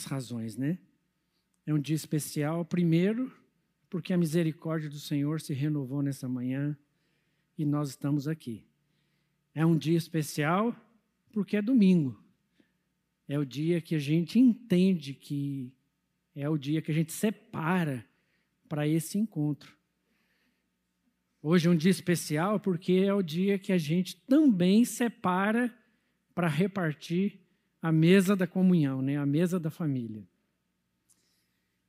muitas 0.00 0.04
razões, 0.04 0.56
né? 0.56 0.78
É 1.66 1.74
um 1.74 1.78
dia 1.78 1.96
especial, 1.96 2.64
primeiro, 2.64 3.32
porque 3.88 4.12
a 4.12 4.16
misericórdia 4.16 4.88
do 4.88 4.98
Senhor 4.98 5.40
se 5.40 5.52
renovou 5.52 6.02
nessa 6.02 6.28
manhã 6.28 6.76
e 7.58 7.64
nós 7.64 7.90
estamos 7.90 8.26
aqui. 8.26 8.64
É 9.54 9.64
um 9.66 9.76
dia 9.76 9.98
especial 9.98 10.74
porque 11.32 11.56
é 11.56 11.62
domingo. 11.62 12.18
É 13.28 13.38
o 13.38 13.44
dia 13.44 13.80
que 13.80 13.94
a 13.94 13.98
gente 13.98 14.38
entende 14.38 15.12
que 15.14 15.72
é 16.34 16.48
o 16.48 16.56
dia 16.56 16.80
que 16.80 16.90
a 16.90 16.94
gente 16.94 17.12
separa 17.12 18.04
para 18.68 18.86
esse 18.86 19.18
encontro. 19.18 19.76
Hoje 21.42 21.68
é 21.68 21.70
um 21.70 21.76
dia 21.76 21.90
especial 21.90 22.58
porque 22.58 22.92
é 22.92 23.12
o 23.12 23.22
dia 23.22 23.58
que 23.58 23.72
a 23.72 23.78
gente 23.78 24.16
também 24.26 24.84
separa 24.84 25.72
para 26.34 26.48
repartir 26.48 27.39
a 27.80 27.90
mesa 27.90 28.36
da 28.36 28.46
comunhão, 28.46 29.00
né? 29.00 29.16
a 29.16 29.26
mesa 29.26 29.58
da 29.58 29.70
família. 29.70 30.26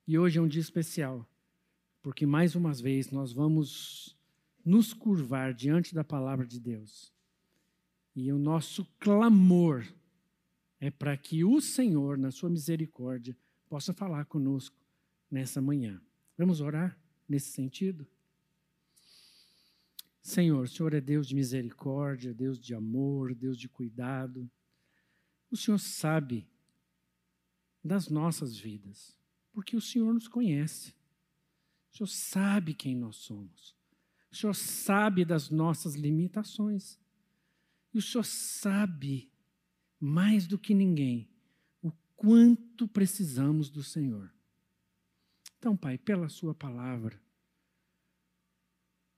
E 0.07 0.17
hoje 0.17 0.39
é 0.39 0.41
um 0.41 0.47
dia 0.47 0.61
especial, 0.61 1.27
porque 2.01 2.25
mais 2.25 2.55
uma 2.55 2.73
vez 2.73 3.11
nós 3.11 3.31
vamos 3.31 4.17
nos 4.63 4.93
curvar 4.93 5.53
diante 5.53 5.93
da 5.93 6.03
palavra 6.03 6.45
de 6.45 6.59
Deus. 6.59 7.11
E 8.15 8.31
o 8.31 8.37
nosso 8.37 8.85
clamor 8.99 9.85
é 10.79 10.89
para 10.89 11.15
que 11.15 11.43
o 11.43 11.61
Senhor, 11.61 12.17
na 12.17 12.31
sua 12.31 12.49
misericórdia, 12.49 13.37
possa 13.69 13.93
falar 13.93 14.25
conosco 14.25 14.75
nessa 15.29 15.61
manhã. 15.61 16.01
Vamos 16.37 16.59
orar 16.59 16.97
nesse 17.27 17.51
sentido? 17.51 18.05
Senhor, 20.21 20.63
o 20.63 20.67
Senhor 20.67 20.93
é 20.93 21.01
Deus 21.01 21.27
de 21.27 21.35
misericórdia, 21.35 22.33
Deus 22.33 22.59
de 22.59 22.75
amor, 22.75 23.33
Deus 23.33 23.57
de 23.57 23.69
cuidado. 23.69 24.49
O 25.51 25.57
Senhor 25.57 25.77
sabe 25.77 26.47
das 27.83 28.07
nossas 28.07 28.55
vidas, 28.57 29.19
porque 29.51 29.75
o 29.75 29.81
Senhor 29.81 30.13
nos 30.13 30.27
conhece. 30.27 30.95
O 31.91 31.97
Senhor 31.97 32.07
sabe 32.07 32.73
quem 32.73 32.95
nós 32.95 33.17
somos. 33.17 33.75
O 34.31 34.35
Senhor 34.35 34.53
sabe 34.53 35.25
das 35.25 35.49
nossas 35.49 35.95
limitações. 35.95 36.97
E 37.93 37.97
o 37.97 38.01
Senhor 38.01 38.23
sabe, 38.23 39.29
mais 39.99 40.47
do 40.47 40.57
que 40.57 40.73
ninguém, 40.73 41.29
o 41.81 41.91
quanto 42.15 42.87
precisamos 42.87 43.69
do 43.69 43.83
Senhor. 43.83 44.33
Então, 45.59 45.75
Pai, 45.75 45.97
pela 45.97 46.29
Sua 46.29 46.55
palavra, 46.55 47.21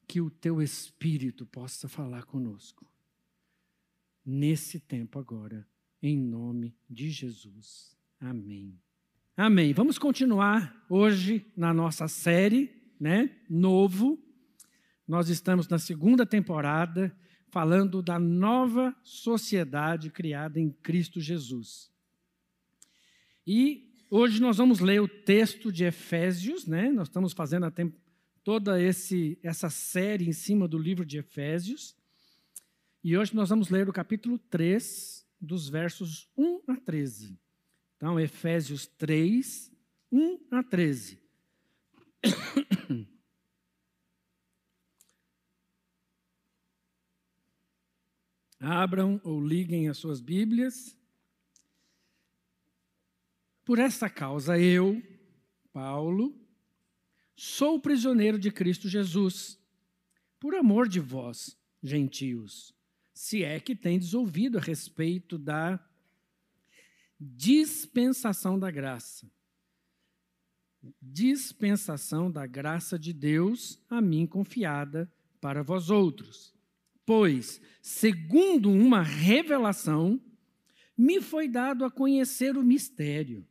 que 0.07 0.19
o 0.19 0.31
teu 0.31 0.61
Espírito 0.61 1.45
possa 1.45 1.87
falar 1.87 2.25
conosco. 2.25 2.85
Nesse 4.25 4.79
tempo 4.79 5.19
agora, 5.19 5.67
em 6.03 6.19
nome 6.19 6.75
de 6.89 7.09
Jesus. 7.09 7.97
Amém. 8.19 8.77
Amém. 9.37 9.73
Vamos 9.73 9.97
continuar 9.97 10.85
hoje 10.89 11.49
na 11.55 11.73
nossa 11.73 12.09
série, 12.09 12.69
né? 12.99 13.33
Novo. 13.49 14.21
Nós 15.07 15.29
estamos 15.29 15.69
na 15.69 15.79
segunda 15.79 16.25
temporada 16.25 17.15
falando 17.49 18.01
da 18.01 18.19
nova 18.19 18.93
sociedade 19.01 20.09
criada 20.09 20.59
em 20.59 20.69
Cristo 20.69 21.21
Jesus. 21.21 21.89
E 23.47 23.89
hoje 24.09 24.41
nós 24.41 24.57
vamos 24.57 24.81
ler 24.81 25.01
o 25.01 25.07
texto 25.07 25.71
de 25.71 25.85
Efésios, 25.85 26.67
né? 26.67 26.91
Nós 26.91 27.07
estamos 27.07 27.31
fazendo 27.31 27.65
a, 27.65 27.73
toda 28.43 28.81
esse, 28.81 29.39
essa 29.41 29.69
série 29.69 30.27
em 30.27 30.33
cima 30.33 30.67
do 30.67 30.77
livro 30.77 31.05
de 31.05 31.17
Efésios. 31.17 31.95
E 33.01 33.17
hoje 33.17 33.33
nós 33.33 33.49
vamos 33.49 33.69
ler 33.69 33.87
o 33.87 33.93
capítulo 33.93 34.37
3, 34.37 35.22
dos 35.43 35.69
versos 35.69 36.29
1 36.37 36.61
a 36.67 36.75
13. 36.75 37.37
Então, 37.97 38.19
Efésios 38.19 38.87
3, 38.87 39.71
1 40.11 40.39
a 40.51 40.63
13. 40.63 41.21
Abram 48.59 49.21
ou 49.23 49.45
liguem 49.45 49.89
as 49.89 49.97
suas 49.97 50.21
Bíblias. 50.21 50.97
Por 53.65 53.79
essa 53.79 54.09
causa, 54.09 54.57
eu, 54.59 55.01
Paulo, 55.71 56.43
Sou 57.35 57.79
prisioneiro 57.79 58.37
de 58.37 58.51
Cristo 58.51 58.87
Jesus, 58.87 59.59
por 60.39 60.55
amor 60.55 60.87
de 60.87 60.99
vós, 60.99 61.57
gentios, 61.81 62.73
se 63.13 63.43
é 63.43 63.59
que 63.59 63.75
tendes 63.75 64.13
ouvido 64.13 64.57
a 64.57 64.61
respeito 64.61 65.37
da 65.37 65.79
dispensação 67.19 68.57
da 68.57 68.71
graça. 68.71 69.31
Dispensação 71.01 72.29
da 72.29 72.45
graça 72.45 72.97
de 72.97 73.13
Deus 73.13 73.81
a 73.89 74.01
mim 74.01 74.25
confiada 74.25 75.11
para 75.39 75.63
vós 75.63 75.89
outros. 75.89 76.53
Pois, 77.05 77.61
segundo 77.81 78.69
uma 78.71 79.01
revelação, 79.01 80.21
me 80.97 81.21
foi 81.21 81.47
dado 81.47 81.85
a 81.85 81.91
conhecer 81.91 82.57
o 82.57 82.63
mistério, 82.63 83.45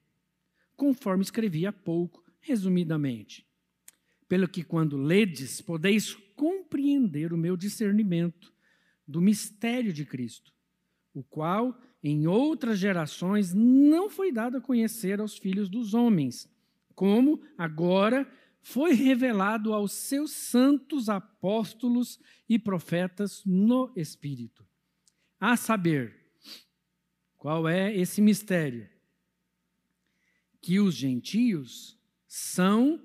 conforme 0.77 1.23
escrevi 1.23 1.67
há 1.67 1.73
pouco, 1.73 2.23
resumidamente 2.41 3.47
pelo 4.33 4.49
que, 4.49 4.65
quando 4.65 4.97
ledes, 4.97 5.61
podeis 5.61 6.15
compreender 6.34 7.34
o 7.34 7.37
meu 7.37 7.55
discernimento 7.55 8.50
do 9.07 9.21
mistério 9.21 9.93
de 9.93 10.05
Cristo, 10.05 10.53
o 11.13 11.23
qual 11.23 11.79
em 12.03 12.27
outras 12.27 12.79
gerações 12.79 13.53
não 13.53 14.11
foi 14.11 14.33
dado 14.33 14.57
a 14.57 14.61
conhecer 14.61 15.21
aos 15.21 15.37
filhos 15.37 15.69
dos 15.69 15.95
homens, 15.95 16.49
como 16.95 17.41
agora 17.57 18.31
foi 18.61 18.93
revelado 18.95 19.73
aos 19.73 19.93
seus 19.93 20.33
santos 20.33 21.09
apóstolos 21.09 22.19
e 22.49 22.59
profetas 22.59 23.43
no 23.45 23.93
Espírito. 23.97 24.67
A 25.39 25.57
saber, 25.57 26.17
qual 27.37 27.69
é 27.69 27.95
esse 27.95 28.21
mistério? 28.21 28.89
Que 30.61 30.79
os 30.79 30.95
gentios 30.95 31.99
são 32.29 33.03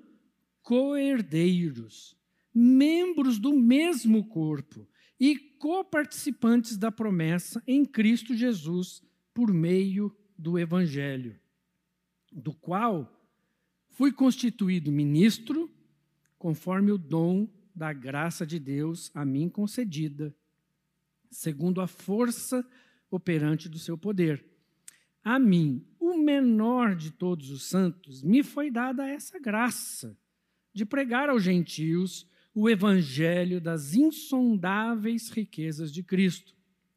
coerdeiros, 0.61 2.15
membros 2.53 3.39
do 3.39 3.51
mesmo 3.51 4.27
corpo 4.27 4.87
e 5.19 5.37
coparticipantes 5.37 6.77
da 6.77 6.91
promessa 6.91 7.61
em 7.65 7.83
Cristo 7.85 8.35
Jesus 8.35 9.01
por 9.33 9.53
meio 9.53 10.15
do 10.37 10.57
Evangelho, 10.57 11.39
do 12.31 12.53
qual 12.53 13.11
fui 13.89 14.11
constituído 14.11 14.91
ministro 14.91 15.71
conforme 16.37 16.91
o 16.91 16.97
dom 16.97 17.49
da 17.73 17.91
graça 17.93 18.45
de 18.45 18.59
Deus 18.59 19.11
a 19.13 19.25
mim 19.25 19.49
concedida, 19.49 20.35
segundo 21.31 21.81
a 21.81 21.87
força 21.87 22.67
operante 23.09 23.67
do 23.67 23.79
seu 23.79 23.97
poder. 23.97 24.45
A 25.23 25.39
mim, 25.39 25.85
o 25.99 26.15
menor 26.17 26.95
de 26.95 27.11
todos 27.11 27.49
os 27.49 27.63
santos, 27.63 28.23
me 28.23 28.43
foi 28.43 28.71
dada 28.71 29.07
essa 29.07 29.39
graça 29.39 30.17
de 30.73 30.85
pregar 30.85 31.29
aos 31.29 31.43
gentios 31.43 32.27
o 32.59 32.67
evangelho 32.67 33.61
das 33.61 33.93
insondáveis 33.93 35.29
riquezas 35.29 35.91
de 35.91 36.01
Cristo 36.01 36.55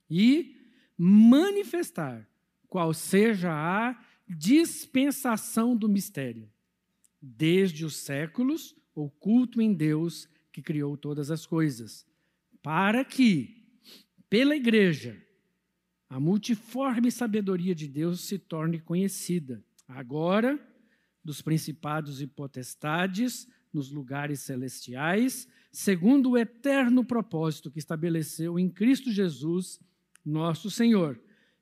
e 0.09 0.57
manifestar 0.97 2.27
qual 2.67 2.95
seja 2.95 3.53
a 3.53 4.03
dispensação 4.27 5.77
do 5.77 5.87
mistério, 5.87 6.51
desde 7.21 7.85
os 7.85 7.97
séculos, 7.97 8.75
oculto 8.95 9.61
em 9.61 9.75
Deus 9.75 10.27
que 10.51 10.63
criou 10.63 10.97
todas 10.97 11.31
as 11.31 11.45
coisas, 11.45 12.07
para 12.63 13.05
que, 13.05 13.63
pela 14.31 14.57
igreja, 14.57 15.23
a 16.09 16.19
multiforme 16.19 17.11
sabedoria 17.11 17.75
de 17.75 17.87
Deus 17.87 18.23
se 18.23 18.39
torne 18.39 18.81
conhecida, 18.81 19.63
agora 19.87 20.59
dos 21.23 21.43
principados 21.43 22.23
e 22.23 22.27
potestades, 22.27 23.47
nos 23.73 23.91
lugares 23.91 24.41
celestiais, 24.41 25.47
segundo 25.71 26.31
o 26.31 26.39
eterno 26.39 27.05
propósito 27.05 27.71
que 27.71 27.79
estabeleceu 27.79 28.59
em 28.59 28.69
Cristo 28.69 29.11
Jesus, 29.11 29.81
nosso 30.25 30.71
Senhor, 30.71 31.21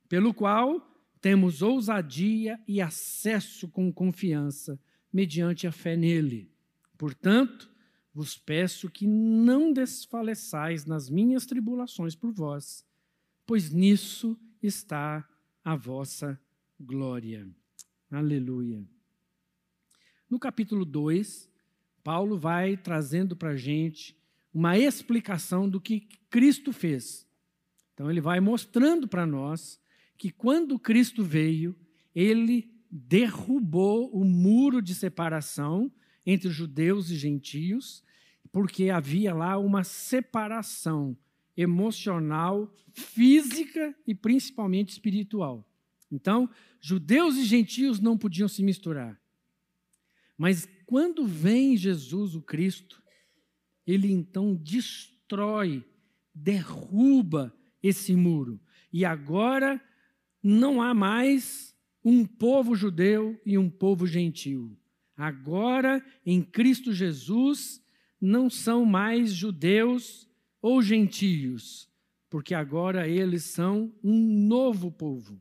pelo 0.08 0.32
qual 0.32 0.84
temos 1.20 1.62
ousadia 1.62 2.60
e 2.66 2.80
acesso 2.80 3.68
com 3.68 3.92
confiança, 3.92 4.80
mediante 5.12 5.66
a 5.66 5.72
fé 5.72 5.96
nele. 5.96 6.50
Portanto, 6.96 7.70
vos 8.12 8.36
peço 8.36 8.90
que 8.90 9.06
não 9.06 9.72
desfaleçais 9.72 10.84
nas 10.84 11.08
minhas 11.08 11.46
tribulações 11.46 12.14
por 12.14 12.32
vós, 12.32 12.84
pois 13.46 13.70
nisso 13.70 14.38
está 14.62 15.26
a 15.64 15.76
vossa 15.76 16.40
glória. 16.78 17.48
Aleluia. 18.10 18.82
No 20.28 20.38
capítulo 20.38 20.84
2, 20.84 21.48
Paulo 22.08 22.38
vai 22.38 22.74
trazendo 22.74 23.36
para 23.36 23.50
a 23.50 23.56
gente 23.56 24.16
uma 24.50 24.78
explicação 24.78 25.68
do 25.68 25.78
que 25.78 26.08
Cristo 26.30 26.72
fez. 26.72 27.28
Então, 27.92 28.10
ele 28.10 28.18
vai 28.18 28.40
mostrando 28.40 29.06
para 29.06 29.26
nós 29.26 29.78
que 30.16 30.30
quando 30.30 30.78
Cristo 30.78 31.22
veio, 31.22 31.76
ele 32.14 32.72
derrubou 32.90 34.10
o 34.10 34.24
muro 34.24 34.80
de 34.80 34.94
separação 34.94 35.92
entre 36.24 36.48
judeus 36.48 37.10
e 37.10 37.14
gentios, 37.14 38.02
porque 38.50 38.88
havia 38.88 39.34
lá 39.34 39.58
uma 39.58 39.84
separação 39.84 41.14
emocional, 41.54 42.74
física 42.90 43.94
e 44.06 44.14
principalmente 44.14 44.92
espiritual. 44.92 45.62
Então, 46.10 46.48
judeus 46.80 47.36
e 47.36 47.44
gentios 47.44 48.00
não 48.00 48.16
podiam 48.16 48.48
se 48.48 48.62
misturar. 48.62 49.20
Mas 50.38 50.66
quando 50.88 51.26
vem 51.26 51.76
Jesus, 51.76 52.34
o 52.34 52.40
Cristo, 52.40 53.02
ele 53.86 54.10
então 54.10 54.54
destrói, 54.54 55.84
derruba 56.34 57.54
esse 57.82 58.16
muro. 58.16 58.58
E 58.90 59.04
agora 59.04 59.78
não 60.42 60.80
há 60.80 60.94
mais 60.94 61.76
um 62.02 62.24
povo 62.24 62.74
judeu 62.74 63.38
e 63.44 63.58
um 63.58 63.68
povo 63.68 64.06
gentil. 64.06 64.80
Agora, 65.14 66.02
em 66.24 66.42
Cristo 66.42 66.90
Jesus, 66.90 67.84
não 68.18 68.48
são 68.48 68.86
mais 68.86 69.34
judeus 69.34 70.26
ou 70.62 70.80
gentios, 70.80 71.86
porque 72.30 72.54
agora 72.54 73.06
eles 73.06 73.44
são 73.44 73.94
um 74.02 74.16
novo 74.48 74.90
povo, 74.90 75.38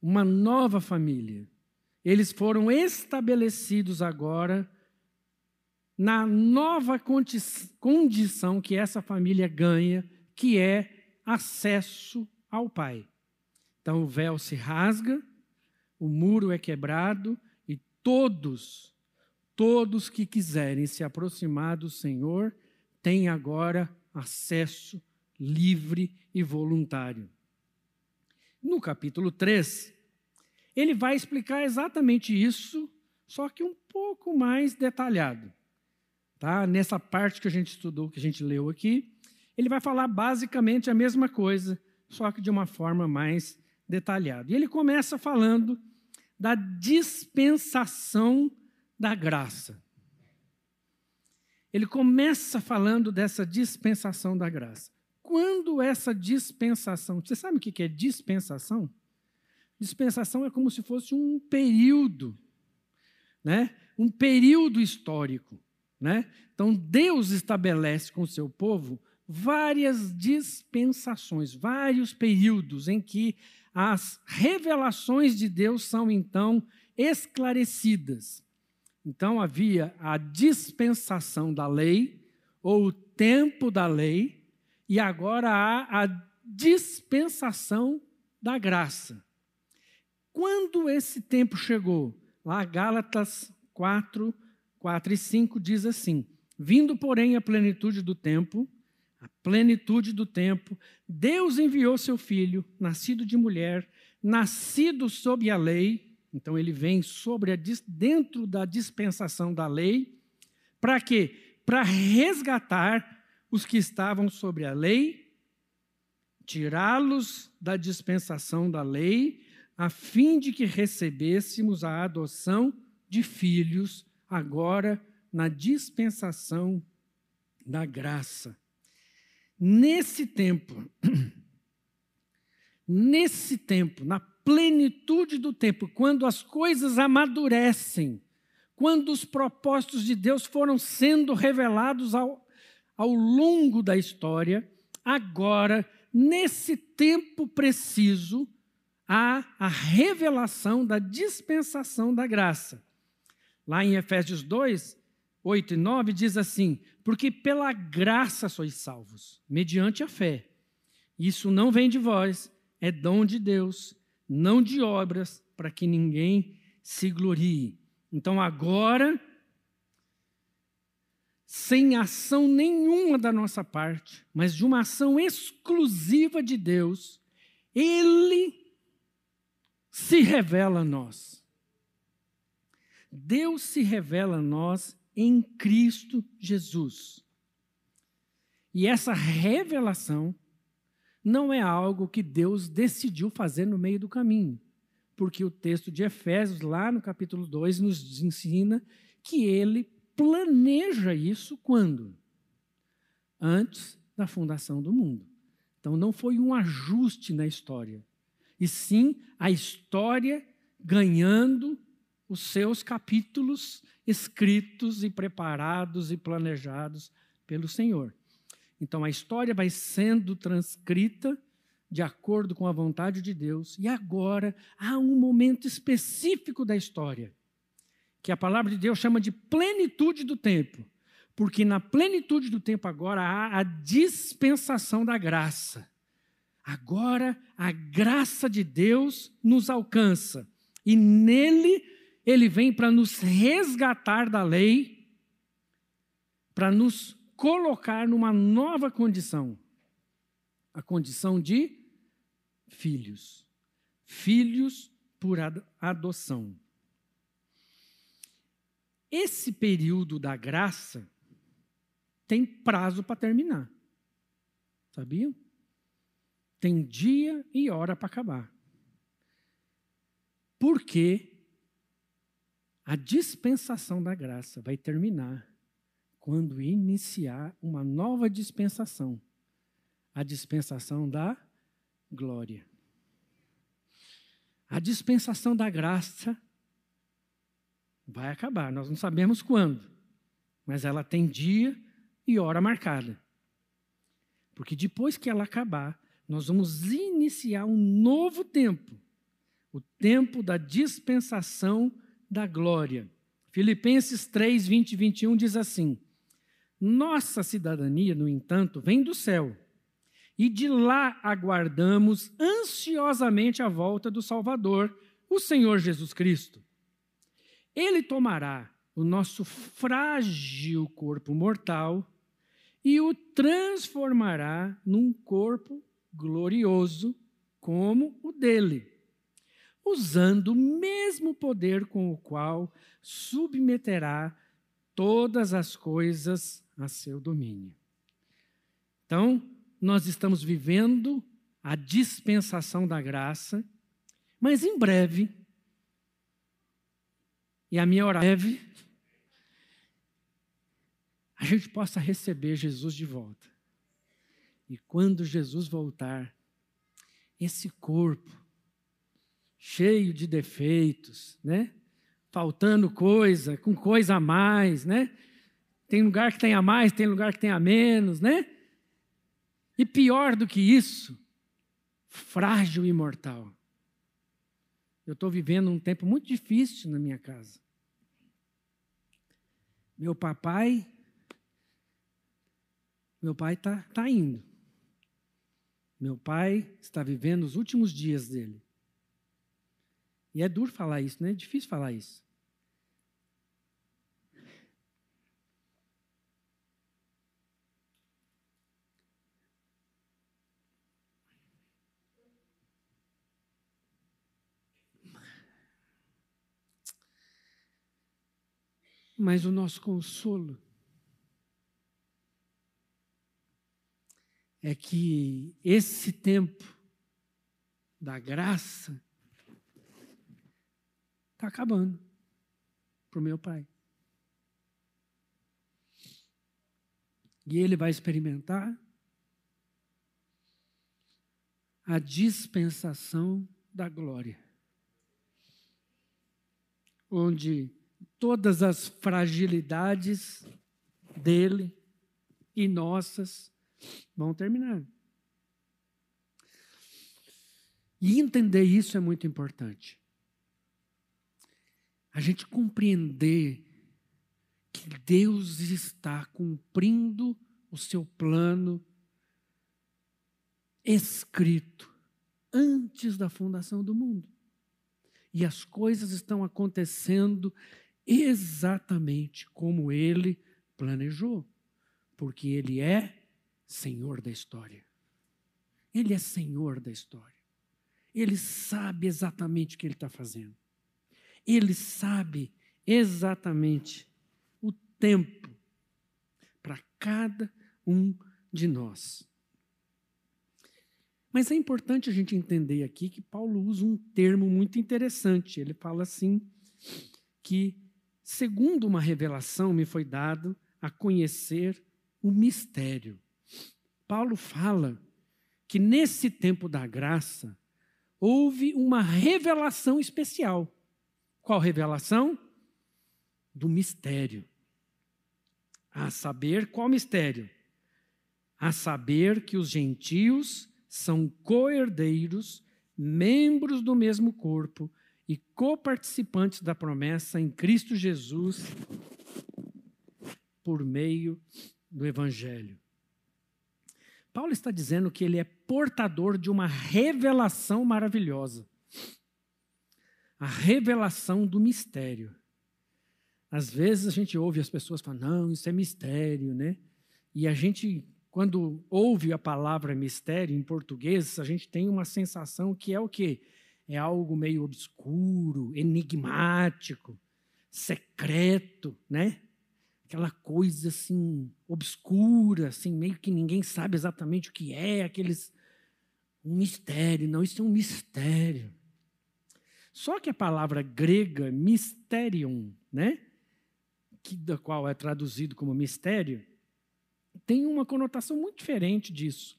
uma 0.00 0.24
nova 0.24 0.80
família. 0.80 1.46
Eles 2.04 2.32
foram 2.32 2.70
estabelecidos 2.70 4.00
agora 4.00 4.68
na 5.96 6.26
nova 6.26 6.98
condição 6.98 8.60
que 8.60 8.74
essa 8.74 9.02
família 9.02 9.46
ganha, 9.46 10.08
que 10.34 10.58
é 10.58 11.18
acesso 11.26 12.26
ao 12.50 12.70
Pai. 12.70 13.06
Então 13.82 14.02
o 14.02 14.06
véu 14.06 14.38
se 14.38 14.54
rasga, 14.54 15.22
o 15.98 16.08
muro 16.08 16.50
é 16.50 16.58
quebrado 16.58 17.38
e 17.68 17.76
todos, 18.02 18.94
todos 19.54 20.08
que 20.08 20.24
quiserem 20.24 20.86
se 20.86 21.04
aproximar 21.04 21.76
do 21.76 21.90
Senhor 21.90 22.54
têm 23.02 23.28
agora 23.28 23.94
acesso 24.14 25.02
livre 25.38 26.18
e 26.34 26.42
voluntário. 26.42 27.28
No 28.62 28.80
capítulo 28.80 29.30
3, 29.30 29.94
ele 30.80 30.94
vai 30.94 31.14
explicar 31.14 31.62
exatamente 31.62 32.34
isso, 32.34 32.90
só 33.26 33.48
que 33.48 33.62
um 33.62 33.74
pouco 33.88 34.36
mais 34.36 34.74
detalhado. 34.74 35.52
Tá? 36.38 36.66
Nessa 36.66 36.98
parte 36.98 37.40
que 37.40 37.48
a 37.48 37.50
gente 37.50 37.68
estudou, 37.68 38.10
que 38.10 38.18
a 38.18 38.22
gente 38.22 38.42
leu 38.42 38.68
aqui, 38.68 39.14
ele 39.56 39.68
vai 39.68 39.80
falar 39.80 40.08
basicamente 40.08 40.90
a 40.90 40.94
mesma 40.94 41.28
coisa, 41.28 41.80
só 42.08 42.32
que 42.32 42.40
de 42.40 42.50
uma 42.50 42.66
forma 42.66 43.06
mais 43.06 43.58
detalhada. 43.88 44.50
E 44.50 44.54
ele 44.54 44.66
começa 44.66 45.18
falando 45.18 45.78
da 46.38 46.54
dispensação 46.54 48.50
da 48.98 49.14
graça. 49.14 49.82
Ele 51.72 51.86
começa 51.86 52.60
falando 52.60 53.12
dessa 53.12 53.44
dispensação 53.44 54.36
da 54.36 54.48
graça. 54.48 54.90
Quando 55.22 55.80
essa 55.80 56.14
dispensação, 56.14 57.20
você 57.20 57.36
sabe 57.36 57.58
o 57.58 57.60
que 57.60 57.82
é 57.82 57.86
dispensação? 57.86 58.92
Dispensação 59.80 60.44
é 60.44 60.50
como 60.50 60.70
se 60.70 60.82
fosse 60.82 61.14
um 61.14 61.40
período, 61.40 62.38
né? 63.42 63.74
Um 63.96 64.10
período 64.10 64.80
histórico. 64.80 65.58
Né? 66.00 66.30
Então, 66.54 66.74
Deus 66.74 67.30
estabelece 67.30 68.12
com 68.12 68.22
o 68.22 68.26
seu 68.26 68.48
povo 68.48 69.00
várias 69.28 70.16
dispensações, 70.16 71.54
vários 71.54 72.12
períodos 72.12 72.88
em 72.88 73.00
que 73.00 73.36
as 73.72 74.20
revelações 74.26 75.38
de 75.38 75.48
Deus 75.48 75.84
são 75.84 76.10
então 76.10 76.62
esclarecidas. 76.96 78.42
Então 79.04 79.40
havia 79.40 79.94
a 79.98 80.18
dispensação 80.18 81.54
da 81.54 81.66
lei, 81.66 82.20
ou 82.62 82.86
o 82.86 82.92
tempo 82.92 83.70
da 83.70 83.86
lei, 83.86 84.44
e 84.88 84.98
agora 84.98 85.50
há 85.50 86.02
a 86.02 86.06
dispensação 86.44 88.02
da 88.42 88.58
graça. 88.58 89.24
Quando 90.32 90.88
esse 90.88 91.20
tempo 91.20 91.56
chegou? 91.56 92.16
Lá 92.44 92.64
Gálatas 92.64 93.52
4, 93.74 94.34
4 94.78 95.12
e 95.12 95.16
5 95.16 95.60
diz 95.60 95.84
assim: 95.84 96.26
Vindo, 96.58 96.96
porém, 96.96 97.36
a 97.36 97.40
plenitude 97.40 98.02
do 98.02 98.14
tempo, 98.14 98.68
a 99.20 99.28
plenitude 99.42 100.12
do 100.12 100.24
tempo, 100.24 100.78
Deus 101.08 101.58
enviou 101.58 101.98
seu 101.98 102.16
filho, 102.16 102.64
nascido 102.78 103.26
de 103.26 103.36
mulher, 103.36 103.88
nascido 104.22 105.08
sob 105.08 105.48
a 105.50 105.56
lei, 105.56 106.16
então 106.32 106.58
ele 106.58 106.72
vem 106.72 107.02
sobre 107.02 107.52
a, 107.52 107.58
dentro 107.86 108.46
da 108.46 108.64
dispensação 108.64 109.52
da 109.52 109.66
lei, 109.66 110.18
para 110.80 111.00
quê? 111.00 111.58
Para 111.66 111.82
resgatar 111.82 113.24
os 113.50 113.66
que 113.66 113.76
estavam 113.76 114.28
sobre 114.28 114.64
a 114.64 114.72
lei, 114.72 115.34
tirá-los 116.46 117.50
da 117.60 117.76
dispensação 117.76 118.70
da 118.70 118.82
lei, 118.82 119.44
a 119.80 119.88
fim 119.88 120.38
de 120.38 120.52
que 120.52 120.66
recebêssemos 120.66 121.84
a 121.84 122.04
adoção 122.04 122.70
de 123.08 123.22
filhos 123.22 124.04
agora 124.28 125.02
na 125.32 125.48
dispensação 125.48 126.84
da 127.64 127.86
graça. 127.86 128.54
Nesse 129.58 130.26
tempo, 130.26 130.84
nesse 132.86 133.56
tempo, 133.56 134.04
na 134.04 134.20
plenitude 134.20 135.38
do 135.38 135.50
tempo, 135.50 135.88
quando 135.88 136.26
as 136.26 136.42
coisas 136.42 136.98
amadurecem, 136.98 138.22
quando 138.76 139.10
os 139.10 139.24
propósitos 139.24 140.04
de 140.04 140.14
Deus 140.14 140.44
foram 140.44 140.76
sendo 140.76 141.32
revelados 141.32 142.14
ao, 142.14 142.46
ao 142.98 143.14
longo 143.14 143.82
da 143.82 143.96
história, 143.96 144.70
agora, 145.02 145.88
nesse 146.12 146.76
tempo 146.76 147.48
preciso, 147.48 148.46
há 149.12 149.44
a 149.58 149.66
revelação 149.66 150.86
da 150.86 151.00
dispensação 151.00 152.14
da 152.14 152.28
graça. 152.28 152.80
Lá 153.66 153.84
em 153.84 153.96
Efésios 153.96 154.40
2, 154.44 154.96
8 155.42 155.74
e 155.74 155.76
9 155.76 156.12
diz 156.12 156.36
assim: 156.36 156.80
Porque 157.02 157.28
pela 157.28 157.72
graça 157.72 158.48
sois 158.48 158.74
salvos, 158.74 159.42
mediante 159.48 160.04
a 160.04 160.08
fé. 160.08 160.48
Isso 161.18 161.50
não 161.50 161.72
vem 161.72 161.88
de 161.88 161.98
vós, 161.98 162.52
é 162.80 162.92
dom 162.92 163.24
de 163.24 163.40
Deus, 163.40 163.96
não 164.28 164.62
de 164.62 164.80
obras, 164.80 165.42
para 165.56 165.72
que 165.72 165.88
ninguém 165.88 166.56
se 166.80 167.10
glorie. 167.10 167.80
Então 168.12 168.40
agora, 168.40 169.20
sem 171.44 171.96
ação 171.96 172.46
nenhuma 172.46 173.18
da 173.18 173.32
nossa 173.32 173.64
parte, 173.64 174.24
mas 174.32 174.54
de 174.54 174.64
uma 174.64 174.80
ação 174.80 175.18
exclusiva 175.18 176.40
de 176.40 176.56
Deus, 176.56 177.20
Ele 177.74 178.59
se 179.90 180.20
revela 180.20 180.80
a 180.80 180.84
nós. 180.84 181.44
Deus 183.10 183.62
se 183.62 183.82
revela 183.82 184.36
a 184.36 184.42
nós 184.42 184.96
em 185.16 185.42
Cristo 185.42 186.24
Jesus. 186.38 187.24
E 188.72 188.86
essa 188.86 189.12
revelação 189.12 190.34
não 191.22 191.52
é 191.52 191.60
algo 191.60 192.08
que 192.08 192.22
Deus 192.22 192.68
decidiu 192.68 193.28
fazer 193.28 193.66
no 193.66 193.76
meio 193.76 193.98
do 193.98 194.08
caminho, 194.08 194.60
porque 195.16 195.44
o 195.44 195.50
texto 195.50 195.90
de 195.90 196.02
Efésios, 196.02 196.60
lá 196.60 196.90
no 196.90 197.02
capítulo 197.02 197.46
2, 197.46 197.80
nos 197.80 198.22
ensina 198.22 198.82
que 199.22 199.44
ele 199.44 199.84
planeja 200.16 201.14
isso 201.14 201.56
quando? 201.58 202.16
Antes 203.40 203.98
da 204.16 204.26
fundação 204.26 204.80
do 204.80 204.92
mundo. 204.92 205.26
Então 205.80 205.96
não 205.96 206.12
foi 206.12 206.38
um 206.38 206.54
ajuste 206.54 207.32
na 207.32 207.46
história, 207.46 208.04
e 208.60 208.68
sim 208.68 209.22
a 209.38 209.50
história 209.50 210.46
ganhando 210.78 211.78
os 212.28 212.40
seus 212.40 212.82
capítulos 212.82 213.82
escritos 214.06 215.02
e 215.02 215.10
preparados 215.10 216.12
e 216.12 216.16
planejados 216.16 217.10
pelo 217.46 217.66
Senhor. 217.66 218.14
Então 218.80 219.02
a 219.02 219.10
história 219.10 219.54
vai 219.54 219.68
sendo 219.68 220.36
transcrita 220.36 221.36
de 221.90 222.02
acordo 222.02 222.54
com 222.54 222.68
a 222.68 222.72
vontade 222.72 223.20
de 223.20 223.34
Deus, 223.34 223.76
e 223.76 223.88
agora 223.88 224.54
há 224.78 224.96
um 224.96 225.18
momento 225.18 225.66
específico 225.66 226.64
da 226.64 226.76
história, 226.76 227.34
que 228.22 228.30
a 228.30 228.36
palavra 228.36 228.70
de 228.70 228.78
Deus 228.78 228.96
chama 228.96 229.20
de 229.20 229.32
plenitude 229.32 230.22
do 230.22 230.36
tempo, 230.36 230.86
porque 231.34 231.64
na 231.64 231.80
plenitude 231.80 232.48
do 232.48 232.60
tempo 232.60 232.86
agora 232.86 233.22
há 233.22 233.58
a 233.58 233.62
dispensação 233.64 235.04
da 235.04 235.18
graça. 235.18 235.89
Agora 236.62 237.40
a 237.56 237.72
graça 237.72 238.48
de 238.48 238.62
Deus 238.62 239.32
nos 239.42 239.70
alcança, 239.70 240.48
e 240.84 240.96
nele 240.96 241.84
ele 242.24 242.48
vem 242.48 242.72
para 242.72 242.90
nos 242.90 243.18
resgatar 243.18 244.28
da 244.28 244.42
lei, 244.42 245.08
para 246.54 246.70
nos 246.70 247.16
colocar 247.34 248.06
numa 248.06 248.32
nova 248.32 248.90
condição 248.90 249.58
a 250.72 250.82
condição 250.82 251.40
de 251.40 251.78
filhos. 252.68 253.46
Filhos 254.04 254.90
por 255.18 255.38
adoção. 255.80 256.58
Esse 259.10 259.52
período 259.52 260.18
da 260.18 260.36
graça 260.36 261.08
tem 262.26 262.46
prazo 262.46 263.02
para 263.02 263.16
terminar. 263.16 263.70
Sabiam? 264.90 265.34
Tem 266.60 266.84
dia 266.84 267.44
e 267.52 267.70
hora 267.70 267.96
para 267.96 268.06
acabar. 268.06 268.52
Porque 270.58 271.42
a 272.84 272.94
dispensação 272.94 274.02
da 274.02 274.14
graça 274.14 274.60
vai 274.60 274.76
terminar 274.76 275.48
quando 276.18 276.60
iniciar 276.60 277.56
uma 277.62 277.82
nova 277.82 278.28
dispensação 278.28 279.20
a 280.14 280.22
dispensação 280.22 281.08
da 281.08 281.36
glória. 282.10 282.66
A 284.68 284.78
dispensação 284.78 285.56
da 285.56 285.68
graça 285.68 286.36
vai 288.06 288.30
acabar, 288.30 288.72
nós 288.72 288.88
não 288.88 288.96
sabemos 288.96 289.42
quando, 289.42 289.88
mas 290.64 290.84
ela 290.84 291.02
tem 291.02 291.28
dia 291.28 291.76
e 292.26 292.38
hora 292.38 292.60
marcada. 292.60 293.20
Porque 294.54 294.76
depois 294.76 295.16
que 295.16 295.30
ela 295.30 295.44
acabar, 295.44 295.99
nós 296.30 296.46
vamos 296.46 296.84
iniciar 296.92 297.64
um 297.64 297.76
novo 297.76 298.44
tempo, 298.44 298.96
o 299.72 299.80
tempo 299.80 300.44
da 300.44 300.56
dispensação 300.56 301.92
da 302.30 302.46
glória. 302.46 303.10
Filipenses 303.50 304.28
3, 304.28 304.68
20 304.68 304.92
e 304.92 304.96
21 304.96 305.36
diz 305.36 305.56
assim: 305.56 305.98
Nossa 306.80 307.42
cidadania, 307.42 308.14
no 308.14 308.28
entanto, 308.28 308.80
vem 308.80 309.02
do 309.02 309.12
céu, 309.12 309.56
e 310.38 310.48
de 310.48 310.68
lá 310.68 311.18
aguardamos 311.20 312.30
ansiosamente 312.38 313.60
a 313.60 313.68
volta 313.68 314.08
do 314.08 314.22
Salvador, 314.22 314.96
o 315.28 315.40
Senhor 315.40 315.80
Jesus 315.80 316.12
Cristo. 316.12 316.62
Ele 317.74 318.04
tomará 318.04 318.72
o 318.94 319.02
nosso 319.02 319.44
frágil 319.44 320.88
corpo 320.90 321.34
mortal 321.34 322.08
e 322.84 323.00
o 323.00 323.12
transformará 323.14 324.80
num 324.86 325.12
corpo 325.12 325.82
glorioso 326.12 327.14
como 327.60 328.18
o 328.22 328.32
dele, 328.32 328.90
usando 329.84 330.48
o 330.48 330.54
mesmo 330.54 331.34
poder 331.34 331.86
com 331.86 332.12
o 332.12 332.18
qual 332.18 332.72
submeterá 333.02 334.36
todas 334.94 335.54
as 335.54 335.76
coisas 335.76 336.64
a 336.76 336.88
seu 336.88 337.20
domínio. 337.20 337.74
Então, 339.06 339.42
nós 339.80 340.06
estamos 340.06 340.42
vivendo 340.42 341.22
a 341.62 341.74
dispensação 341.74 342.86
da 342.86 343.00
graça, 343.00 343.64
mas 344.38 344.62
em 344.62 344.78
breve, 344.78 345.28
e 347.70 347.78
a 347.78 347.86
minha 347.86 348.06
hora 348.06 348.20
breve, 348.20 348.60
a 351.36 351.44
gente 351.44 351.68
possa 351.70 351.98
receber 351.98 352.56
Jesus 352.56 352.94
de 352.94 353.06
volta. 353.06 353.49
E 354.70 354.78
quando 354.78 355.24
Jesus 355.24 355.66
voltar, 355.66 356.32
esse 357.40 357.68
corpo 357.68 358.30
cheio 359.58 360.14
de 360.14 360.28
defeitos, 360.28 361.36
né? 361.42 361.74
Faltando 362.30 362.88
coisa, 362.88 363.56
com 363.56 363.74
coisa 363.74 364.14
a 364.14 364.20
mais, 364.20 364.84
né? 364.84 365.12
Tem 365.88 366.04
lugar 366.04 366.30
que 366.30 366.38
tem 366.38 366.54
a 366.54 366.62
mais, 366.62 366.92
tem 366.92 367.08
lugar 367.08 367.32
que 367.32 367.40
tem 367.40 367.50
a 367.50 367.58
menos, 367.58 368.20
né? 368.20 368.48
E 369.76 369.84
pior 369.84 370.36
do 370.36 370.46
que 370.46 370.60
isso, 370.60 371.18
frágil 372.06 372.86
e 372.86 372.92
mortal. 372.92 373.52
Eu 375.04 375.14
estou 375.14 375.28
vivendo 375.28 375.68
um 375.68 375.80
tempo 375.80 376.06
muito 376.06 376.28
difícil 376.28 376.92
na 376.92 376.98
minha 377.00 377.18
casa. 377.18 377.58
Meu 379.98 380.14
papai, 380.14 380.86
meu 383.20 383.34
pai 383.34 383.54
está 383.54 383.82
tá 383.92 384.08
indo. 384.08 384.49
Meu 386.00 386.16
pai 386.16 386.66
está 386.80 387.02
vivendo 387.02 387.44
os 387.44 387.56
últimos 387.56 387.92
dias 387.92 388.26
dele. 388.26 388.62
E 390.34 390.42
é 390.42 390.48
duro 390.48 390.72
falar 390.72 391.02
isso, 391.02 391.22
né? 391.22 391.30
É 391.30 391.34
difícil 391.34 391.68
falar 391.68 391.92
isso. 391.92 392.24
Mas 409.18 409.44
o 409.44 409.52
nosso 409.52 409.82
consolo 409.82 410.58
é 414.62 414.74
que 414.74 415.56
esse 415.64 416.12
tempo 416.12 416.64
da 418.00 418.18
graça 418.18 419.02
está 421.32 421.48
acabando 421.48 421.98
para 423.10 423.18
o 423.18 423.22
meu 423.22 423.38
pai. 423.38 423.66
E 427.46 427.58
ele 427.58 427.76
vai 427.76 427.90
experimentar 427.90 428.78
a 431.84 431.98
dispensação 431.98 433.48
da 433.74 433.88
glória, 433.88 434.38
onde 437.10 437.68
todas 438.18 438.62
as 438.62 438.86
fragilidades 438.86 440.46
dele 441.16 441.76
e 442.54 442.68
nossas 442.68 443.50
vão 444.16 444.34
terminar. 444.34 444.82
E 448.00 448.18
entender 448.18 448.62
isso 448.62 448.96
é 448.96 449.00
muito 449.00 449.26
importante. 449.26 449.98
A 452.12 452.20
gente 452.20 452.46
compreender 452.46 453.64
que 454.72 454.88
Deus 455.04 455.60
está 455.60 456.24
cumprindo 456.26 457.36
o 457.70 457.76
seu 457.76 458.04
plano 458.04 458.84
escrito 460.84 461.94
antes 462.52 463.16
da 463.16 463.28
fundação 463.28 463.84
do 463.84 463.94
mundo. 463.94 464.28
E 465.32 465.44
as 465.44 465.64
coisas 465.64 466.10
estão 466.10 466.42
acontecendo 466.42 467.54
exatamente 468.06 469.46
como 469.50 469.92
ele 469.92 470.42
planejou, 470.76 471.46
porque 472.16 472.48
ele 472.48 472.80
é 472.80 473.19
Senhor 473.70 474.20
da 474.20 474.32
história. 474.32 474.84
Ele 475.94 476.12
é 476.12 476.18
Senhor 476.18 476.80
da 476.80 476.90
história. 476.90 477.36
Ele 478.12 478.36
sabe 478.36 479.06
exatamente 479.06 479.76
o 479.76 479.78
que 479.78 479.86
ele 479.86 479.94
está 479.94 480.08
fazendo. 480.08 480.56
Ele 481.46 481.72
sabe 481.72 482.52
exatamente 482.84 484.08
o 484.60 484.72
tempo 484.72 485.48
para 486.60 486.82
cada 486.98 487.52
um 487.86 488.12
de 488.52 488.66
nós. 488.66 489.22
Mas 491.32 491.52
é 491.52 491.54
importante 491.54 492.10
a 492.10 492.12
gente 492.12 492.34
entender 492.34 492.82
aqui 492.82 493.08
que 493.08 493.22
Paulo 493.22 493.62
usa 493.62 493.84
um 493.84 493.96
termo 493.96 494.50
muito 494.50 494.80
interessante. 494.80 495.60
Ele 495.60 495.74
fala 495.74 496.02
assim 496.02 496.40
que 497.40 497.76
segundo 498.20 498.88
uma 498.88 499.00
revelação 499.00 499.72
me 499.72 499.84
foi 499.84 500.04
dado 500.04 500.56
a 500.82 500.90
conhecer 500.90 501.80
o 502.20 502.32
mistério 502.32 503.16
Paulo 504.10 504.34
fala 504.34 505.00
que 505.68 505.78
nesse 505.78 506.28
tempo 506.28 506.68
da 506.68 506.84
graça 506.84 507.56
houve 508.18 508.72
uma 508.74 509.00
revelação 509.00 510.00
especial. 510.00 510.66
Qual 511.40 511.60
revelação? 511.60 512.36
Do 513.54 513.68
mistério. 513.68 514.44
A 515.92 516.10
saber, 516.10 516.72
qual 516.72 516.88
mistério? 516.88 517.48
A 518.58 518.72
saber 518.72 519.44
que 519.44 519.56
os 519.56 519.70
gentios 519.70 520.68
são 520.88 521.28
coerdeiros, 521.44 522.64
membros 522.98 523.80
do 523.80 523.94
mesmo 523.94 524.32
corpo 524.32 524.90
e 525.28 525.36
coparticipantes 525.36 526.62
da 526.62 526.74
promessa 526.74 527.40
em 527.40 527.48
Cristo 527.48 527.94
Jesus 527.94 528.64
por 530.64 530.84
meio 530.84 531.40
do 531.88 532.04
Evangelho. 532.04 532.76
Paulo 534.32 534.52
está 534.52 534.70
dizendo 534.70 535.10
que 535.10 535.24
ele 535.24 535.38
é 535.38 535.44
portador 535.44 536.38
de 536.38 536.50
uma 536.50 536.66
revelação 536.66 537.84
maravilhosa. 537.84 538.66
A 540.38 540.46
revelação 540.46 541.46
do 541.46 541.60
mistério. 541.60 542.34
Às 543.50 543.68
vezes 543.68 544.06
a 544.06 544.10
gente 544.10 544.38
ouve 544.38 544.60
as 544.60 544.70
pessoas 544.70 545.00
falando, 545.00 545.22
não, 545.22 545.50
isso 545.50 545.68
é 545.68 545.72
mistério, 545.72 546.54
né? 546.54 546.76
E 547.34 547.46
a 547.46 547.52
gente 547.52 548.06
quando 548.30 548.84
ouve 548.88 549.32
a 549.32 549.38
palavra 549.38 549.94
mistério 549.94 550.56
em 550.56 550.62
português, 550.62 551.38
a 551.38 551.44
gente 551.44 551.68
tem 551.68 551.88
uma 551.88 552.04
sensação 552.04 552.74
que 552.74 552.94
é 552.94 553.00
o 553.00 553.08
quê? 553.08 553.42
É 553.88 553.96
algo 553.96 554.36
meio 554.36 554.62
obscuro, 554.62 555.72
enigmático, 555.74 557.18
secreto, 557.68 558.96
né? 559.08 559.40
Aquela 560.10 560.32
coisa 560.32 560.88
assim 560.88 561.48
obscura, 561.68 562.66
assim 562.66 562.90
meio 562.90 563.16
que 563.16 563.30
ninguém 563.30 563.62
sabe 563.62 563.96
exatamente 563.96 564.50
o 564.50 564.52
que 564.52 564.74
é, 564.74 565.04
aqueles 565.04 565.52
um 566.44 566.56
mistério. 566.56 567.28
Não, 567.28 567.44
isso 567.44 567.62
é 567.62 567.64
um 567.64 567.68
mistério. 567.68 568.74
Só 569.92 570.18
que 570.18 570.28
a 570.28 570.34
palavra 570.34 570.82
grega 570.82 571.52
mysterion, 571.52 572.70
né? 572.92 573.20
Que, 574.20 574.34
da 574.34 574.58
qual 574.58 574.88
é 574.88 574.94
traduzido 574.94 575.54
como 575.54 575.72
mistério, 575.72 576.44
tem 577.46 577.64
uma 577.64 577.86
conotação 577.86 578.36
muito 578.36 578.58
diferente 578.58 579.12
disso. 579.12 579.56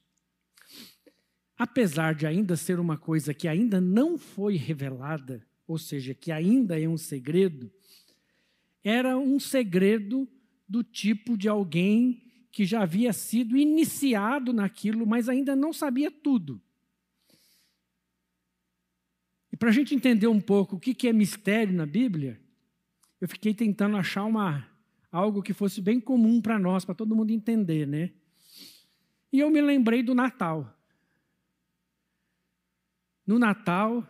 Apesar 1.56 2.14
de 2.14 2.26
ainda 2.26 2.58
ser 2.58 2.78
uma 2.78 2.98
coisa 2.98 3.32
que 3.32 3.48
ainda 3.48 3.80
não 3.80 4.18
foi 4.18 4.56
revelada, 4.56 5.42
ou 5.66 5.78
seja, 5.78 6.12
que 6.12 6.30
ainda 6.30 6.78
é 6.78 6.86
um 6.86 6.98
segredo, 6.98 7.72
era 8.84 9.16
um 9.16 9.40
segredo 9.40 10.28
do 10.68 10.82
tipo 10.82 11.36
de 11.36 11.48
alguém 11.48 12.22
que 12.50 12.66
já 12.66 12.82
havia 12.82 13.12
sido 13.12 13.56
iniciado 13.56 14.52
naquilo, 14.52 15.06
mas 15.06 15.28
ainda 15.28 15.56
não 15.56 15.72
sabia 15.72 16.10
tudo. 16.10 16.60
E 19.50 19.56
para 19.56 19.70
a 19.70 19.72
gente 19.72 19.94
entender 19.94 20.26
um 20.26 20.40
pouco 20.40 20.76
o 20.76 20.80
que 20.80 21.08
é 21.08 21.12
mistério 21.12 21.74
na 21.74 21.86
Bíblia, 21.86 22.40
eu 23.20 23.28
fiquei 23.28 23.54
tentando 23.54 23.96
achar 23.96 24.24
uma, 24.24 24.66
algo 25.10 25.42
que 25.42 25.54
fosse 25.54 25.80
bem 25.80 25.98
comum 25.98 26.42
para 26.42 26.58
nós, 26.58 26.84
para 26.84 26.94
todo 26.94 27.16
mundo 27.16 27.30
entender, 27.30 27.86
né? 27.86 28.12
E 29.32 29.40
eu 29.40 29.50
me 29.50 29.60
lembrei 29.60 30.02
do 30.02 30.14
Natal. 30.14 30.78
No 33.26 33.38
Natal, 33.38 34.06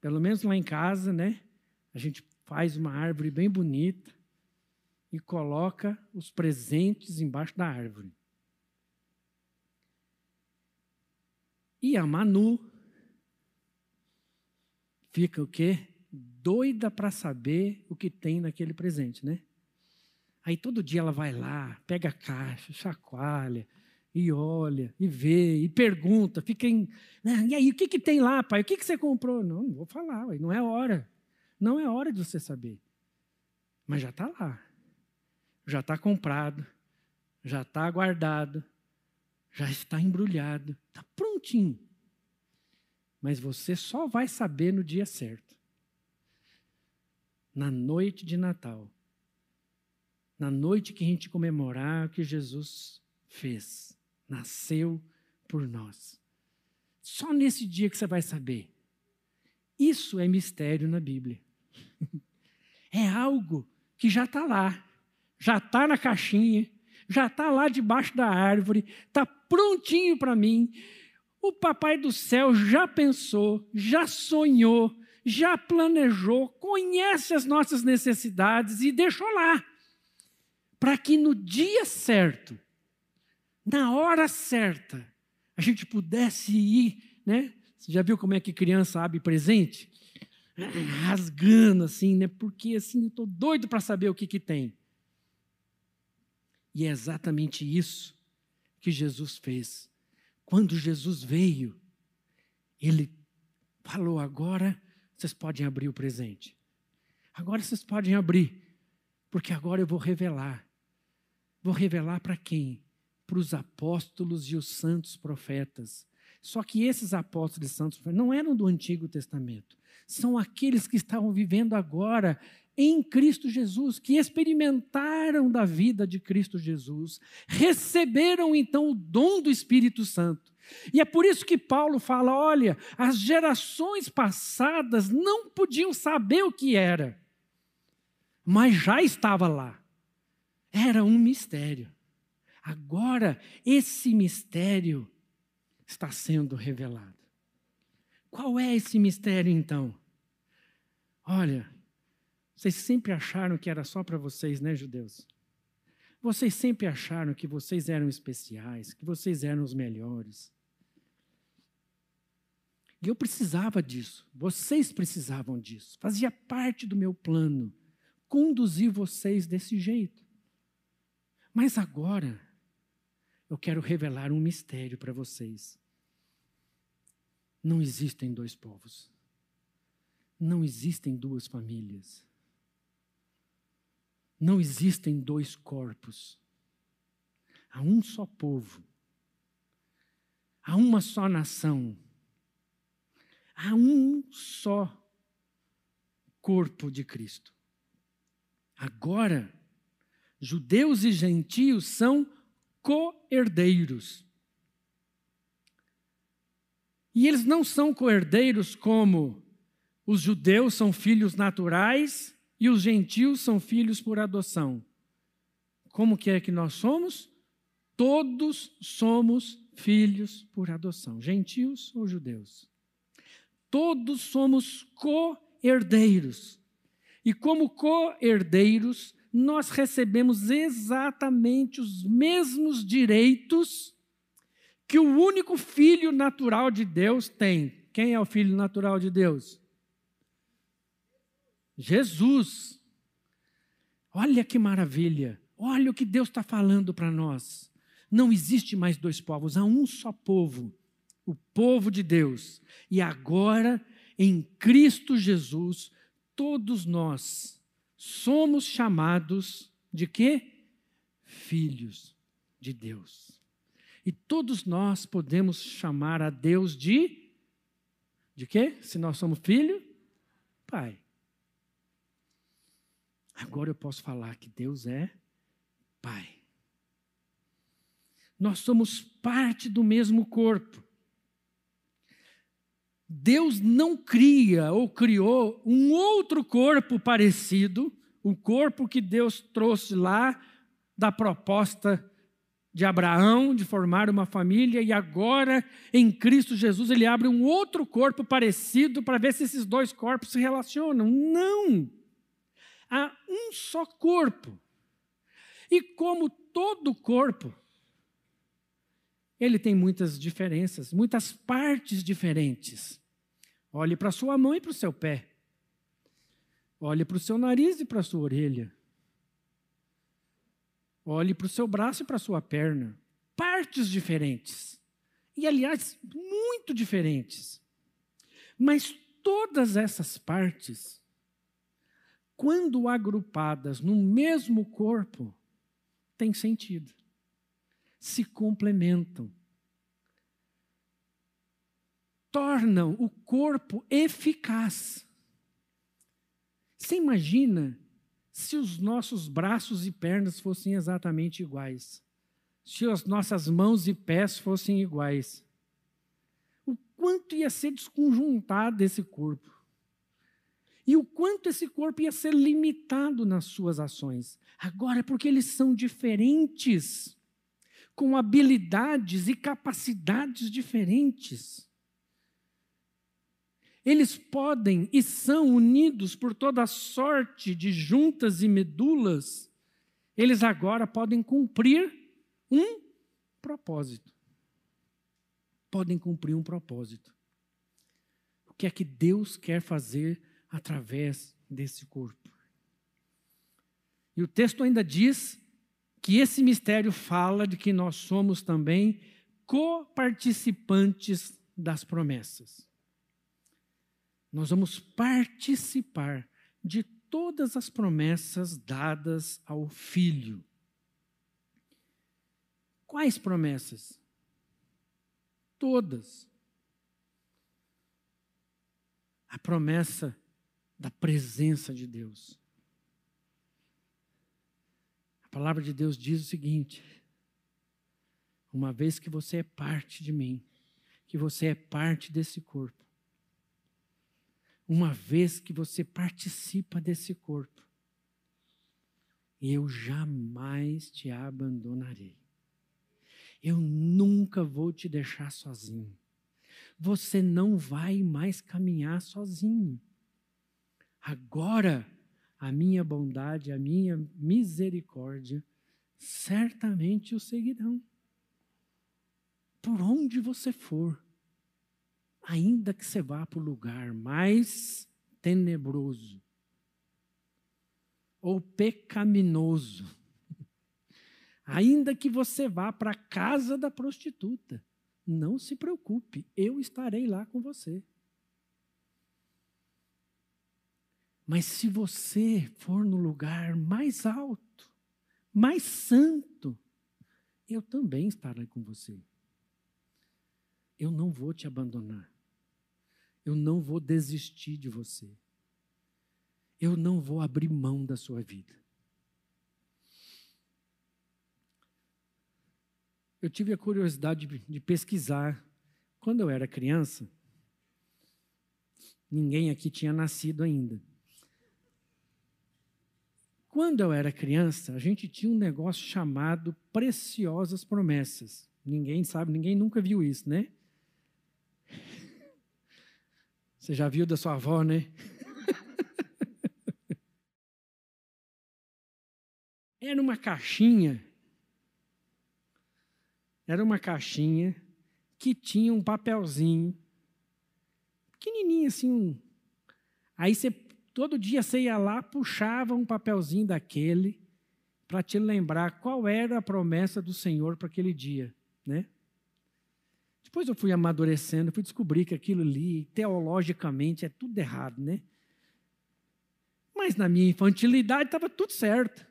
pelo 0.00 0.20
menos 0.20 0.42
lá 0.44 0.54
em 0.54 0.62
casa, 0.62 1.12
né? 1.12 1.40
A 1.92 1.98
gente 1.98 2.22
faz 2.44 2.76
uma 2.76 2.92
árvore 2.92 3.30
bem 3.30 3.50
bonita 3.50 4.19
e 5.12 5.18
coloca 5.18 5.98
os 6.14 6.30
presentes 6.30 7.20
embaixo 7.20 7.56
da 7.56 7.66
árvore. 7.66 8.12
E 11.82 11.96
a 11.96 12.06
Manu 12.06 12.58
fica 15.12 15.42
o 15.42 15.46
quê? 15.46 15.88
Doida 16.12 16.90
para 16.90 17.10
saber 17.10 17.84
o 17.88 17.96
que 17.96 18.10
tem 18.10 18.40
naquele 18.40 18.72
presente, 18.72 19.24
né? 19.24 19.42
Aí 20.44 20.56
todo 20.56 20.82
dia 20.82 21.00
ela 21.00 21.12
vai 21.12 21.32
lá, 21.32 21.80
pega 21.86 22.08
a 22.08 22.12
caixa, 22.12 22.72
chacoalha, 22.72 23.66
e 24.14 24.32
olha, 24.32 24.92
e 24.98 25.06
vê, 25.06 25.56
e 25.58 25.68
pergunta, 25.68 26.42
fica 26.42 26.66
em. 26.66 26.88
Né? 27.22 27.46
E 27.48 27.54
aí, 27.54 27.70
o 27.70 27.74
que, 27.74 27.86
que 27.86 27.98
tem 27.98 28.20
lá, 28.20 28.42
pai? 28.42 28.62
O 28.62 28.64
que, 28.64 28.76
que 28.76 28.84
você 28.84 28.98
comprou? 28.98 29.44
Não, 29.44 29.62
não 29.62 29.74
vou 29.74 29.86
falar, 29.86 30.26
não 30.40 30.52
é 30.52 30.60
hora. 30.60 31.08
Não 31.60 31.78
é 31.78 31.88
hora 31.88 32.12
de 32.12 32.24
você 32.24 32.40
saber. 32.40 32.80
Mas 33.86 34.00
já 34.00 34.10
está 34.10 34.26
lá. 34.40 34.60
Já 35.66 35.80
está 35.80 35.96
comprado, 35.96 36.66
já 37.44 37.62
está 37.62 37.90
guardado, 37.90 38.64
já 39.52 39.70
está 39.70 40.00
embrulhado, 40.00 40.76
está 40.88 41.04
prontinho. 41.14 41.78
Mas 43.20 43.38
você 43.38 43.76
só 43.76 44.06
vai 44.06 44.26
saber 44.26 44.72
no 44.72 44.82
dia 44.82 45.06
certo. 45.06 45.56
Na 47.54 47.70
noite 47.70 48.24
de 48.24 48.36
Natal 48.36 48.90
na 50.40 50.50
noite 50.50 50.94
que 50.94 51.04
a 51.04 51.06
gente 51.06 51.28
comemorar 51.28 52.06
o 52.06 52.08
que 52.08 52.24
Jesus 52.24 53.02
fez, 53.28 53.94
nasceu 54.26 54.98
por 55.46 55.68
nós. 55.68 56.18
Só 57.02 57.30
nesse 57.34 57.66
dia 57.66 57.90
que 57.90 57.96
você 57.96 58.06
vai 58.06 58.22
saber. 58.22 58.74
Isso 59.78 60.18
é 60.18 60.26
mistério 60.26 60.88
na 60.88 60.98
Bíblia. 60.98 61.38
É 62.92 63.08
algo 63.08 63.64
que 63.96 64.10
já 64.10 64.24
está 64.24 64.44
lá, 64.44 64.84
já 65.40 65.56
está 65.56 65.88
na 65.88 65.98
caixinha, 65.98 66.70
já 67.08 67.26
está 67.26 67.50
lá 67.50 67.68
debaixo 67.68 68.16
da 68.16 68.28
árvore, 68.28 68.84
está 69.08 69.26
prontinho 69.26 70.16
para 70.16 70.36
mim. 70.36 70.70
O 71.42 71.52
Papai 71.52 71.96
do 71.96 72.12
Céu 72.12 72.54
já 72.54 72.86
pensou, 72.86 73.68
já 73.74 74.06
sonhou, 74.06 74.94
já 75.24 75.56
planejou, 75.56 76.48
conhece 76.48 77.34
as 77.34 77.44
nossas 77.46 77.82
necessidades 77.82 78.82
e 78.82 78.92
deixou 78.92 79.26
lá 79.34 79.64
para 80.78 80.96
que 80.96 81.18
no 81.18 81.34
dia 81.34 81.84
certo, 81.84 82.58
na 83.64 83.94
hora 83.94 84.26
certa, 84.26 85.06
a 85.54 85.60
gente 85.60 85.84
pudesse 85.84 86.56
ir, 86.56 87.18
né? 87.24 87.52
Você 87.78 87.92
já 87.92 88.02
viu 88.02 88.16
como 88.16 88.32
é 88.32 88.40
que 88.40 88.52
criança 88.52 89.02
abre 89.02 89.20
presente? 89.20 89.90
Rasgando 91.04 91.84
assim, 91.84 92.16
né? 92.16 92.28
Porque 92.28 92.76
assim, 92.76 93.02
eu 93.02 93.08
estou 93.08 93.26
doido 93.26 93.68
para 93.68 93.80
saber 93.80 94.08
o 94.08 94.14
que, 94.14 94.26
que 94.26 94.40
tem. 94.40 94.74
E 96.74 96.84
é 96.84 96.90
exatamente 96.90 97.64
isso 97.64 98.16
que 98.80 98.90
Jesus 98.90 99.38
fez. 99.38 99.88
Quando 100.44 100.76
Jesus 100.76 101.22
veio, 101.22 101.78
ele 102.80 103.12
falou: 103.84 104.18
agora 104.18 104.80
vocês 105.16 105.32
podem 105.32 105.66
abrir 105.66 105.88
o 105.88 105.92
presente. 105.92 106.56
Agora 107.32 107.62
vocês 107.62 107.84
podem 107.84 108.14
abrir, 108.14 108.60
porque 109.30 109.52
agora 109.52 109.80
eu 109.80 109.86
vou 109.86 109.98
revelar 109.98 110.68
Vou 111.62 111.74
revelar 111.74 112.20
para 112.20 112.36
quem? 112.36 112.82
Para 113.26 113.38
os 113.38 113.52
apóstolos 113.52 114.50
e 114.50 114.56
os 114.56 114.68
santos 114.68 115.16
profetas. 115.16 116.06
Só 116.40 116.62
que 116.62 116.84
esses 116.84 117.12
apóstolos 117.12 117.70
e 117.70 117.74
santos 117.74 117.98
profetas 117.98 118.18
não 118.18 118.32
eram 118.32 118.56
do 118.56 118.66
Antigo 118.66 119.06
Testamento. 119.08 119.76
São 120.06 120.38
aqueles 120.38 120.86
que 120.86 120.96
estavam 120.96 121.32
vivendo 121.32 121.74
agora 121.74 122.40
em 122.82 123.02
Cristo 123.02 123.48
Jesus, 123.48 123.98
que 123.98 124.16
experimentaram 124.16 125.50
da 125.50 125.66
vida 125.66 126.06
de 126.06 126.18
Cristo 126.18 126.58
Jesus, 126.58 127.20
receberam 127.46 128.54
então 128.54 128.90
o 128.90 128.94
dom 128.94 129.42
do 129.42 129.50
Espírito 129.50 130.04
Santo. 130.06 130.50
E 130.92 131.00
é 131.00 131.04
por 131.04 131.26
isso 131.26 131.44
que 131.44 131.58
Paulo 131.58 131.98
fala: 131.98 132.34
olha, 132.34 132.78
as 132.96 133.18
gerações 133.18 134.08
passadas 134.08 135.10
não 135.10 135.50
podiam 135.50 135.92
saber 135.92 136.42
o 136.42 136.52
que 136.52 136.74
era, 136.74 137.20
mas 138.44 138.74
já 138.74 139.02
estava 139.02 139.46
lá. 139.46 139.78
Era 140.72 141.04
um 141.04 141.18
mistério. 141.18 141.92
Agora, 142.62 143.38
esse 143.66 144.14
mistério 144.14 145.10
está 145.86 146.10
sendo 146.10 146.54
revelado. 146.54 147.18
Qual 148.30 148.58
é 148.58 148.74
esse 148.74 148.98
mistério, 148.98 149.50
então? 149.50 149.92
Olha, 151.26 151.68
vocês 152.60 152.74
sempre 152.74 153.10
acharam 153.10 153.56
que 153.56 153.70
era 153.70 153.82
só 153.84 154.04
para 154.04 154.18
vocês, 154.18 154.60
né, 154.60 154.76
judeus? 154.76 155.26
Vocês 156.20 156.52
sempre 156.52 156.86
acharam 156.86 157.32
que 157.32 157.46
vocês 157.46 157.88
eram 157.88 158.06
especiais, 158.06 158.92
que 158.92 159.02
vocês 159.02 159.42
eram 159.42 159.62
os 159.62 159.72
melhores. 159.72 160.52
E 163.00 163.08
eu 163.08 163.16
precisava 163.16 163.82
disso, 163.82 164.28
vocês 164.34 164.92
precisavam 164.92 165.58
disso. 165.58 165.98
Fazia 166.00 166.30
parte 166.30 166.86
do 166.86 166.94
meu 166.94 167.14
plano 167.14 167.72
conduzir 168.28 168.90
vocês 168.90 169.46
desse 169.46 169.78
jeito. 169.78 170.22
Mas 171.54 171.78
agora, 171.78 172.38
eu 173.48 173.56
quero 173.56 173.80
revelar 173.80 174.32
um 174.32 174.38
mistério 174.38 174.98
para 174.98 175.14
vocês. 175.14 175.78
Não 177.62 177.80
existem 177.80 178.34
dois 178.34 178.54
povos. 178.54 179.10
Não 180.38 180.62
existem 180.62 181.16
duas 181.16 181.46
famílias. 181.46 182.28
Não 184.40 184.58
existem 184.58 185.20
dois 185.20 185.54
corpos. 185.54 186.40
Há 187.70 187.82
um 187.82 188.02
só 188.02 188.24
povo. 188.24 188.82
Há 190.62 190.76
uma 190.76 191.02
só 191.02 191.28
nação. 191.28 191.94
Há 193.54 193.74
um 193.74 194.24
só 194.32 194.90
corpo 196.40 196.90
de 196.90 197.04
Cristo. 197.04 197.52
Agora, 198.76 199.52
judeus 200.40 201.04
e 201.04 201.12
gentios 201.12 201.86
são 201.86 202.26
co-herdeiros. 202.82 204.24
E 207.14 207.28
eles 207.28 207.44
não 207.44 207.62
são 207.62 207.92
co-herdeiros 207.92 208.74
como 208.74 209.44
os 210.06 210.22
judeus 210.22 210.74
são 210.74 210.92
filhos 210.92 211.34
naturais 211.34 212.34
e 212.60 212.68
os 212.68 212.82
gentios 212.82 213.40
são 213.40 213.58
filhos 213.58 214.02
por 214.02 214.18
adoção. 214.18 214.84
Como 215.90 216.18
que 216.18 216.30
é 216.30 216.38
que 216.38 216.52
nós 216.52 216.74
somos? 216.74 217.30
Todos 217.96 218.76
somos 218.80 219.58
filhos 219.74 220.46
por 220.52 220.70
adoção, 220.70 221.20
gentios 221.20 221.94
ou 221.96 222.06
judeus. 222.06 222.68
Todos 223.70 224.20
somos 224.20 224.82
co-herdeiros. 224.94 226.60
E 227.24 227.32
como 227.32 227.68
co-herdeiros, 227.70 229.14
nós 229.32 229.70
recebemos 229.70 230.50
exatamente 230.50 231.80
os 231.80 232.02
mesmos 232.04 232.84
direitos 232.84 233.94
que 234.86 234.98
o 234.98 235.04
único 235.04 235.56
filho 235.56 236.10
natural 236.10 236.70
de 236.70 236.84
Deus 236.84 237.28
tem. 237.28 237.72
Quem 237.92 238.14
é 238.14 238.20
o 238.20 238.24
filho 238.24 238.56
natural 238.56 238.98
de 238.98 239.10
Deus? 239.10 239.59
Jesus. 241.80 242.78
Olha 244.12 244.44
que 244.44 244.58
maravilha. 244.58 245.40
Olha 245.56 245.90
o 245.90 245.94
que 245.94 246.04
Deus 246.04 246.28
está 246.28 246.42
falando 246.42 246.92
para 246.92 247.10
nós. 247.10 247.70
Não 248.10 248.32
existe 248.32 248.76
mais 248.76 248.96
dois 248.96 249.20
povos, 249.20 249.56
há 249.56 249.64
um 249.64 249.86
só 249.86 250.12
povo, 250.12 250.72
o 251.24 251.34
povo 251.34 251.90
de 251.90 252.02
Deus. 252.02 252.60
E 252.90 253.00
agora, 253.00 253.80
em 254.18 254.42
Cristo 254.58 255.16
Jesus, 255.16 255.92
todos 256.34 256.84
nós 256.84 257.60
somos 257.96 258.64
chamados 258.64 259.72
de 259.92 260.06
quê? 260.06 260.66
Filhos 261.24 262.16
de 262.60 262.72
Deus. 262.72 263.40
E 264.04 264.10
todos 264.10 264.64
nós 264.64 265.06
podemos 265.06 265.62
chamar 265.62 266.20
a 266.20 266.30
Deus 266.30 266.76
de 266.76 267.20
de 268.34 268.46
quê? 268.46 268.78
Se 268.80 268.98
nós 268.98 269.18
somos 269.18 269.38
filho, 269.42 269.82
pai. 270.66 270.98
Agora 273.40 273.70
eu 273.70 273.74
posso 273.74 274.02
falar 274.02 274.36
que 274.36 274.50
Deus 274.50 274.86
é 274.86 275.10
pai. 276.02 276.28
Nós 278.38 278.58
somos 278.58 279.00
parte 279.00 279.68
do 279.68 279.82
mesmo 279.82 280.26
corpo. 280.26 280.82
Deus 283.08 283.58
não 283.58 283.96
cria 283.96 284.72
ou 284.72 284.88
criou 284.88 285.60
um 285.64 285.90
outro 285.90 286.44
corpo 286.44 287.00
parecido, 287.00 287.92
o 288.22 288.36
corpo 288.36 288.86
que 288.86 289.00
Deus 289.00 289.40
trouxe 289.40 289.94
lá 289.94 290.38
da 290.96 291.10
proposta 291.10 292.04
de 292.72 292.84
Abraão 292.84 293.54
de 293.54 293.64
formar 293.64 294.08
uma 294.08 294.26
família 294.26 294.80
e 294.82 294.92
agora 294.92 295.64
em 295.92 296.12
Cristo 296.12 296.54
Jesus 296.54 296.90
ele 296.90 297.06
abre 297.06 297.26
um 297.26 297.42
outro 297.42 297.84
corpo 297.86 298.22
parecido 298.22 299.02
para 299.02 299.18
ver 299.18 299.32
se 299.32 299.44
esses 299.44 299.64
dois 299.64 299.92
corpos 299.92 300.30
se 300.30 300.38
relacionam. 300.38 301.08
Não! 301.08 301.99
Há 302.90 303.16
um 303.28 303.52
só 303.52 303.86
corpo. 303.86 304.58
E 305.70 305.80
como 305.80 306.28
todo 306.28 306.94
corpo, 306.94 307.54
ele 309.38 309.58
tem 309.58 309.74
muitas 309.74 310.18
diferenças, 310.18 310.92
muitas 310.92 311.32
partes 311.32 312.02
diferentes. 312.02 313.00
Olhe 313.72 313.96
para 313.96 314.10
sua 314.10 314.36
mão 314.36 314.54
e 314.54 314.60
para 314.60 314.72
o 314.72 314.74
seu 314.74 314.92
pé. 314.92 315.28
Olhe 316.80 317.04
para 317.04 317.16
o 317.16 317.20
seu 317.20 317.38
nariz 317.38 317.78
e 317.80 317.84
para 317.84 318.00
a 318.00 318.02
sua 318.02 318.20
orelha. 318.20 318.72
Olhe 321.04 321.32
para 321.34 321.46
o 321.46 321.48
seu 321.48 321.66
braço 321.66 322.02
e 322.02 322.06
para 322.06 322.16
a 322.16 322.20
sua 322.20 322.42
perna. 322.42 322.98
Partes 323.36 323.88
diferentes. 323.88 324.80
E, 325.36 325.46
aliás, 325.46 325.98
muito 326.02 326.74
diferentes. 326.74 327.60
Mas 328.58 328.94
todas 329.22 329.76
essas 329.76 330.18
partes, 330.18 330.99
quando 332.40 332.88
agrupadas 332.88 333.82
no 333.82 333.94
mesmo 333.94 334.64
corpo, 334.64 335.36
têm 336.16 336.32
sentido. 336.32 336.90
Se 337.98 338.24
complementam 338.24 339.30
tornam 342.32 342.96
o 342.98 343.10
corpo 343.10 343.84
eficaz. 343.90 345.06
Você 346.78 346.96
imagina 346.96 347.78
se 348.32 348.56
os 348.56 348.78
nossos 348.78 349.28
braços 349.28 349.86
e 349.86 349.92
pernas 349.92 350.40
fossem 350.40 350.72
exatamente 350.72 351.42
iguais? 351.42 352.02
Se 352.64 352.88
as 352.88 353.04
nossas 353.04 353.48
mãos 353.48 353.86
e 353.86 353.92
pés 353.92 354.38
fossem 354.38 354.80
iguais? 354.80 355.44
O 356.64 356.74
quanto 356.96 357.36
ia 357.36 357.50
ser 357.50 357.72
desconjuntado 357.72 358.82
esse 358.82 359.02
corpo? 359.02 359.59
E 360.90 360.96
o 360.96 361.04
quanto 361.04 361.48
esse 361.48 361.68
corpo 361.68 362.02
ia 362.02 362.10
ser 362.10 362.34
limitado 362.34 363.24
nas 363.24 363.44
suas 363.44 363.78
ações? 363.78 364.36
Agora, 364.58 365.04
porque 365.04 365.28
eles 365.28 365.44
são 365.44 365.72
diferentes, 365.72 367.16
com 367.94 368.16
habilidades 368.16 369.28
e 369.28 369.36
capacidades 369.36 370.50
diferentes. 370.50 371.70
Eles 373.84 374.18
podem 374.18 374.88
e 374.92 375.00
são 375.00 375.54
unidos 375.54 376.16
por 376.16 376.34
toda 376.34 376.66
sorte 376.66 377.54
de 377.54 377.70
juntas 377.70 378.42
e 378.42 378.48
medulas. 378.48 379.48
Eles 380.16 380.42
agora 380.42 380.88
podem 380.88 381.22
cumprir 381.22 381.88
um 382.50 382.80
propósito. 383.40 384.12
Podem 385.70 385.96
cumprir 385.96 386.34
um 386.34 386.42
propósito. 386.42 387.14
O 388.48 388.54
que 388.54 388.66
é 388.66 388.70
que 388.72 388.82
Deus 388.82 389.36
quer 389.36 389.62
fazer 389.62 390.20
através 390.50 391.34
desse 391.48 391.86
corpo? 391.86 392.28
E 394.16 394.22
o 394.22 394.28
texto 394.28 394.62
ainda 394.62 394.82
diz 394.82 395.40
que 396.02 396.18
esse 396.18 396.42
mistério 396.42 396.90
fala 396.92 397.46
de 397.46 397.56
que 397.56 397.72
nós 397.72 397.96
somos 397.96 398.42
também 398.42 399.00
coparticipantes 399.46 401.38
das 401.56 401.84
promessas 401.84 402.68
nós 404.32 404.50
vamos 404.50 404.78
participar 404.78 406.28
de 406.62 406.82
todas 406.82 407.56
as 407.56 407.68
promessas 407.68 408.56
dadas 408.56 409.40
ao 409.44 409.68
Filho. 409.68 410.44
Quais 412.86 413.18
promessas? 413.18 414.00
Todas. 415.58 416.28
A 419.28 419.38
promessa 419.38 420.16
da 420.80 420.90
presença 420.90 421.74
de 421.74 421.86
Deus. 421.86 422.40
A 425.22 425.28
palavra 425.28 425.62
de 425.62 425.74
Deus 425.74 425.94
diz 425.94 426.22
o 426.22 426.24
seguinte: 426.24 426.82
uma 428.50 428.72
vez 428.72 428.98
que 428.98 429.10
você 429.10 429.36
é 429.36 429.42
parte 429.42 430.02
de 430.02 430.10
mim, 430.10 430.42
que 431.06 431.18
você 431.18 431.48
é 431.48 431.54
parte 431.54 432.10
desse 432.10 432.40
corpo, 432.40 432.82
uma 434.66 434.94
vez 434.94 435.38
que 435.38 435.52
você 435.52 435.84
participa 435.84 436.80
desse 436.80 437.14
corpo, 437.14 437.62
eu 439.38 439.68
jamais 439.68 440.90
te 440.90 441.10
abandonarei. 441.10 442.16
Eu 443.42 443.60
nunca 443.60 444.42
vou 444.42 444.72
te 444.72 444.88
deixar 444.88 445.30
sozinho. 445.30 445.94
Você 446.78 447.20
não 447.20 447.58
vai 447.58 448.02
mais 448.02 448.40
caminhar 448.40 449.02
sozinho. 449.02 449.78
Agora, 451.00 451.86
a 452.38 452.52
minha 452.52 452.84
bondade, 452.84 453.52
a 453.52 453.58
minha 453.58 453.96
misericórdia, 454.14 455.44
certamente 455.98 457.14
o 457.14 457.20
seguirão. 457.20 457.82
Por 459.62 459.80
onde 459.80 460.20
você 460.20 460.52
for 460.52 460.98
ainda 462.22 462.72
que 462.72 462.84
você 462.84 463.02
vá 463.02 463.26
para 463.26 463.38
o 463.38 463.42
lugar 463.42 463.92
mais 463.92 464.88
tenebroso 465.20 466.22
ou 468.22 468.40
pecaminoso, 468.40 469.96
ainda 471.44 471.94
que 471.94 472.08
você 472.08 472.48
vá 472.48 472.72
para 472.72 472.92
a 472.92 472.94
casa 472.94 473.56
da 473.56 473.70
prostituta, 473.70 474.64
não 475.06 475.38
se 475.38 475.56
preocupe, 475.56 476.26
eu 476.36 476.60
estarei 476.60 477.06
lá 477.06 477.26
com 477.26 477.40
você. 477.40 477.82
Mas 481.30 481.44
se 481.44 481.68
você 481.68 482.50
for 482.56 482.84
no 482.84 482.96
lugar 482.96 483.54
mais 483.54 484.04
alto, 484.04 484.68
mais 485.32 485.62
santo, 485.62 486.58
eu 487.48 487.62
também 487.62 488.08
estarei 488.08 488.48
com 488.48 488.60
você. 488.60 489.00
Eu 490.76 490.90
não 490.90 491.12
vou 491.12 491.32
te 491.32 491.46
abandonar. 491.46 492.12
Eu 493.24 493.36
não 493.36 493.60
vou 493.60 493.78
desistir 493.78 494.56
de 494.56 494.68
você. 494.68 495.16
Eu 496.58 496.76
não 496.76 497.00
vou 497.00 497.20
abrir 497.20 497.48
mão 497.48 497.86
da 497.86 497.96
sua 497.96 498.24
vida. 498.24 498.52
Eu 503.22 503.30
tive 503.30 503.52
a 503.52 503.56
curiosidade 503.56 504.26
de, 504.26 504.58
pesquisar. 504.58 505.46
Quando 506.00 506.22
eu 506.22 506.28
era 506.28 506.48
criança, 506.48 507.08
ninguém 509.08 509.48
aqui 509.48 509.70
tinha 509.70 509.92
nascido 509.92 510.42
ainda. 510.42 510.89
Quando 513.60 513.80
eu 513.82 513.92
era 513.92 514.10
criança, 514.10 514.72
a 514.74 514.78
gente 514.78 515.06
tinha 515.06 515.30
um 515.30 515.36
negócio 515.36 515.84
chamado 515.84 516.56
Preciosas 516.72 517.62
Promessas. 517.62 518.48
Ninguém 518.64 519.04
sabe, 519.04 519.30
ninguém 519.30 519.54
nunca 519.54 519.82
viu 519.82 520.02
isso, 520.02 520.26
né? 520.26 520.48
Você 523.60 523.74
já 523.74 523.86
viu 523.86 524.06
da 524.06 524.16
sua 524.16 524.32
avó, 524.32 524.62
né? 524.62 524.90
uma 530.00 530.16
caixinha. 530.16 531.04
Era 533.46 533.62
uma 533.62 533.78
caixinha 533.78 534.56
que 535.18 535.34
tinha 535.34 535.74
um 535.74 535.82
papelzinho 535.82 536.74
pequenininho 538.12 538.68
assim. 538.68 539.20
Aí 540.16 540.34
você 540.34 540.50
todo 541.00 541.18
dia 541.18 541.42
você 541.42 541.60
ia 541.60 541.78
lá, 541.78 542.02
puxava 542.02 542.74
um 542.74 542.84
papelzinho 542.84 543.46
daquele 543.46 544.20
para 544.86 545.02
te 545.02 545.18
lembrar 545.18 545.80
qual 545.80 546.06
era 546.06 546.36
a 546.36 546.42
promessa 546.42 547.00
do 547.00 547.14
Senhor 547.14 547.56
para 547.56 547.68
aquele 547.68 547.94
dia, 547.94 548.34
né? 548.66 548.84
Depois 550.22 550.46
eu 550.46 550.54
fui 550.54 550.70
amadurecendo, 550.72 551.50
fui 551.52 551.62
descobrir 551.62 552.04
que 552.04 552.14
aquilo 552.14 552.42
ali, 552.42 552.84
teologicamente, 552.92 554.04
é 554.04 554.10
tudo 554.10 554.36
errado, 554.36 554.78
né? 554.78 555.00
Mas 556.76 556.96
na 556.96 557.08
minha 557.08 557.30
infantilidade 557.30 558.08
estava 558.08 558.28
tudo 558.28 558.52
certo. 558.52 559.06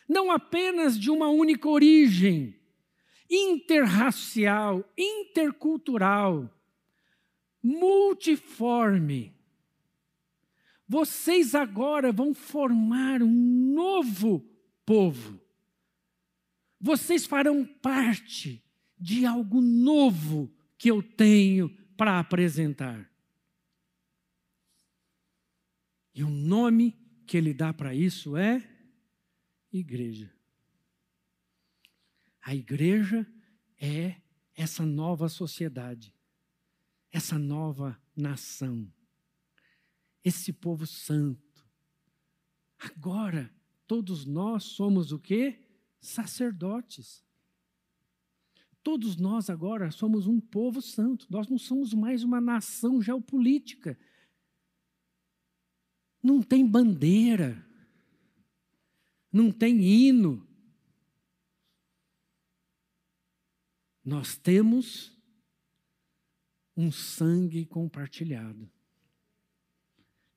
não 0.07 0.31
apenas 0.31 0.99
de 0.99 1.09
uma 1.09 1.29
única 1.29 1.67
origem, 1.67 2.55
interracial, 3.29 4.87
intercultural, 4.97 6.49
multiforme. 7.61 9.33
Vocês 10.87 11.55
agora 11.55 12.11
vão 12.11 12.33
formar 12.33 13.23
um 13.23 13.73
novo 13.73 14.39
povo. 14.85 15.41
Vocês 16.79 17.25
farão 17.25 17.65
parte 17.65 18.63
de 18.99 19.25
algo 19.25 19.59
novo 19.61 20.53
que 20.77 20.91
eu 20.91 21.01
tenho 21.01 21.69
para 21.97 22.19
apresentar. 22.19 23.09
E 26.13 26.23
o 26.23 26.29
nome 26.29 26.95
que 27.25 27.35
ele 27.35 27.53
dá 27.53 27.73
para 27.73 27.95
isso 27.95 28.37
é 28.37 28.74
igreja. 29.77 30.33
A 32.41 32.53
igreja 32.53 33.27
é 33.79 34.21
essa 34.55 34.85
nova 34.85 35.27
sociedade, 35.27 36.13
essa 37.11 37.37
nova 37.37 37.99
nação, 38.15 38.91
esse 40.23 40.53
povo 40.53 40.85
santo. 40.85 41.65
Agora, 42.77 43.53
todos 43.87 44.25
nós 44.25 44.63
somos 44.63 45.11
o 45.11 45.19
quê? 45.19 45.59
Sacerdotes. 45.99 47.25
Todos 48.83 49.15
nós 49.17 49.49
agora 49.49 49.89
somos 49.89 50.27
um 50.27 50.39
povo 50.39 50.79
santo, 50.81 51.25
nós 51.29 51.47
não 51.47 51.57
somos 51.57 51.93
mais 51.93 52.23
uma 52.23 52.39
nação 52.39 53.01
geopolítica. 53.01 53.97
Não 56.21 56.41
tem 56.41 56.65
bandeira, 56.65 57.65
não 59.35 59.51
tem 59.51 59.81
hino. 59.81 60.47
Nós 64.01 64.37
temos 64.37 65.11
um 66.77 66.89
sangue 66.89 67.65
compartilhado, 67.65 68.71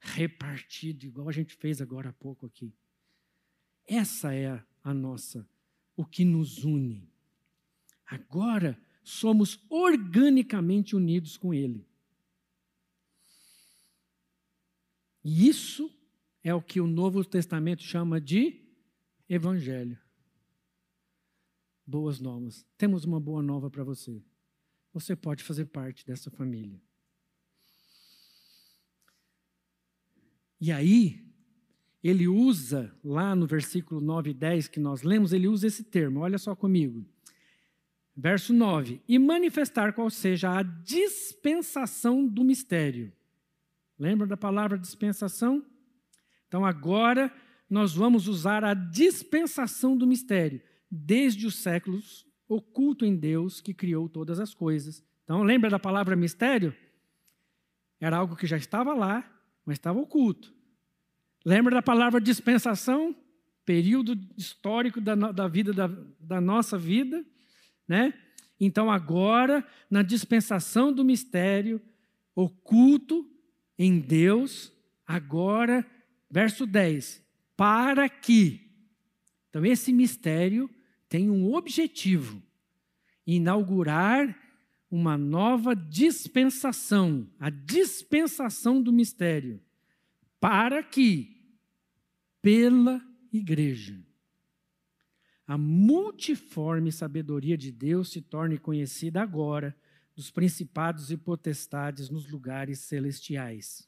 repartido, 0.01 1.07
igual 1.07 1.29
a 1.29 1.33
gente 1.33 1.55
fez 1.55 1.81
agora 1.81 2.11
há 2.11 2.13
pouco 2.13 2.47
aqui. 2.47 2.75
Essa 3.87 4.35
é 4.35 4.61
a, 4.83 4.93
nossa, 4.93 5.49
o 5.97 6.05
que 6.05 6.25
nos 6.25 6.65
une. 6.65 7.09
Agora 8.05 8.77
somos 9.05 9.65
organicamente 9.69 10.97
unidos 10.97 11.37
com 11.37 11.55
Ele. 11.55 11.87
E 15.23 15.47
isso 15.47 15.89
é 16.43 16.53
o 16.53 16.61
que 16.61 16.81
o 16.81 16.87
Novo 16.89 17.25
Testamento 17.25 17.83
chama 17.83 18.21
de 18.21 18.68
Evangelho. 19.29 19.99
Boas 21.87 22.19
novas. 22.19 22.67
Temos 22.77 23.05
uma 23.05 23.21
boa 23.21 23.43
nova 23.43 23.71
para 23.71 23.85
você. 23.85 24.23
Você 24.93 25.15
pode 25.15 25.45
fazer 25.45 25.67
parte 25.67 26.07
dessa 26.07 26.31
família. 26.31 26.81
E 30.61 30.73
aí, 30.73 31.25
ele 32.03 32.27
usa, 32.27 32.95
lá 33.05 33.35
no 33.35 33.47
versículo 33.47 34.01
9 34.01 34.31
e 34.31 34.35
10 34.35 34.69
que 34.69 34.81
nós 34.81 35.03
lemos, 35.03 35.33
ele 35.33 35.47
usa 35.47 35.67
esse 35.67 35.85
termo, 35.85 36.21
olha 36.21 36.39
só 36.39 36.57
comigo. 36.57 37.05
Verso 38.17 38.53
9: 38.53 39.01
E 39.07 39.19
manifestar 39.19 39.93
qual 39.93 40.11
seja 40.11 40.59
a 40.59 40.63
dispensação 40.63 42.27
do 42.27 42.43
mistério. 42.43 43.13
Lembra 43.99 44.27
da 44.27 44.37
palavra 44.37 44.79
dispensação? 44.79 45.65
Então 46.49 46.65
agora 46.65 47.33
nós 47.69 47.95
vamos 47.95 48.29
usar 48.29 48.65
a 48.65 48.75
dispensação 48.75 49.97
do 49.97 50.07
mistério, 50.07 50.61
desde 50.91 51.47
os 51.47 51.57
séculos, 51.57 52.27
oculto 52.49 53.05
em 53.05 53.15
Deus 53.15 53.61
que 53.61 53.75
criou 53.75 54.09
todas 54.09 54.41
as 54.41 54.55
coisas. 54.55 55.05
Então 55.25 55.43
lembra 55.43 55.69
da 55.69 55.79
palavra 55.79 56.17
mistério? 56.17 56.75
Era 58.01 58.17
algo 58.17 58.37
que 58.37 58.47
já 58.47 58.57
estava 58.57 58.95
lá, 58.95 59.29
mas 59.67 59.77
estava 59.77 59.99
oculto. 59.99 60.55
Lembra 61.45 61.75
da 61.75 61.83
palavra 61.83 62.21
dispensação? 62.21 63.15
Período 63.65 64.19
histórico 64.37 65.01
da, 65.01 65.15
da 65.15 65.47
vida 65.47 65.75
da, 65.75 65.89
da 66.19 66.41
nossa 66.41 66.79
vida, 66.79 67.23
né? 67.87 68.15
Então 68.59 68.91
agora, 68.91 69.65
na 69.91 70.03
dispensação 70.03 70.93
do 70.93 71.05
mistério 71.05 71.81
oculto 72.35 73.29
em 73.79 74.01
Deus, 74.01 74.73
agora, 75.07 75.87
verso 76.31 76.67
10, 76.67 77.23
para 77.59 78.09
que. 78.09 78.71
Então 79.51 79.67
esse 79.67 79.93
mistério 79.93 80.71
tem 81.09 81.29
um 81.29 81.53
objetivo: 81.53 82.41
inaugurar 83.27 84.39
uma 84.89 85.19
nova 85.19 85.75
dispensação, 85.75 87.29
a 87.39 87.51
dispensação 87.51 88.81
do 88.81 88.93
mistério, 88.93 89.61
para 90.39 90.85
que, 90.85 91.37
pela 92.41 93.03
igreja, 93.33 94.01
a 95.45 95.59
multiforme 95.59 96.93
sabedoria 96.93 97.59
de 97.59 97.73
Deus 97.73 98.13
se 98.13 98.23
torne 98.23 98.57
conhecida 98.57 99.21
agora 99.21 99.77
dos 100.15 100.31
principados 100.31 101.11
e 101.11 101.17
potestades 101.17 102.09
nos 102.09 102.31
lugares 102.31 102.79
celestiais. 102.79 103.88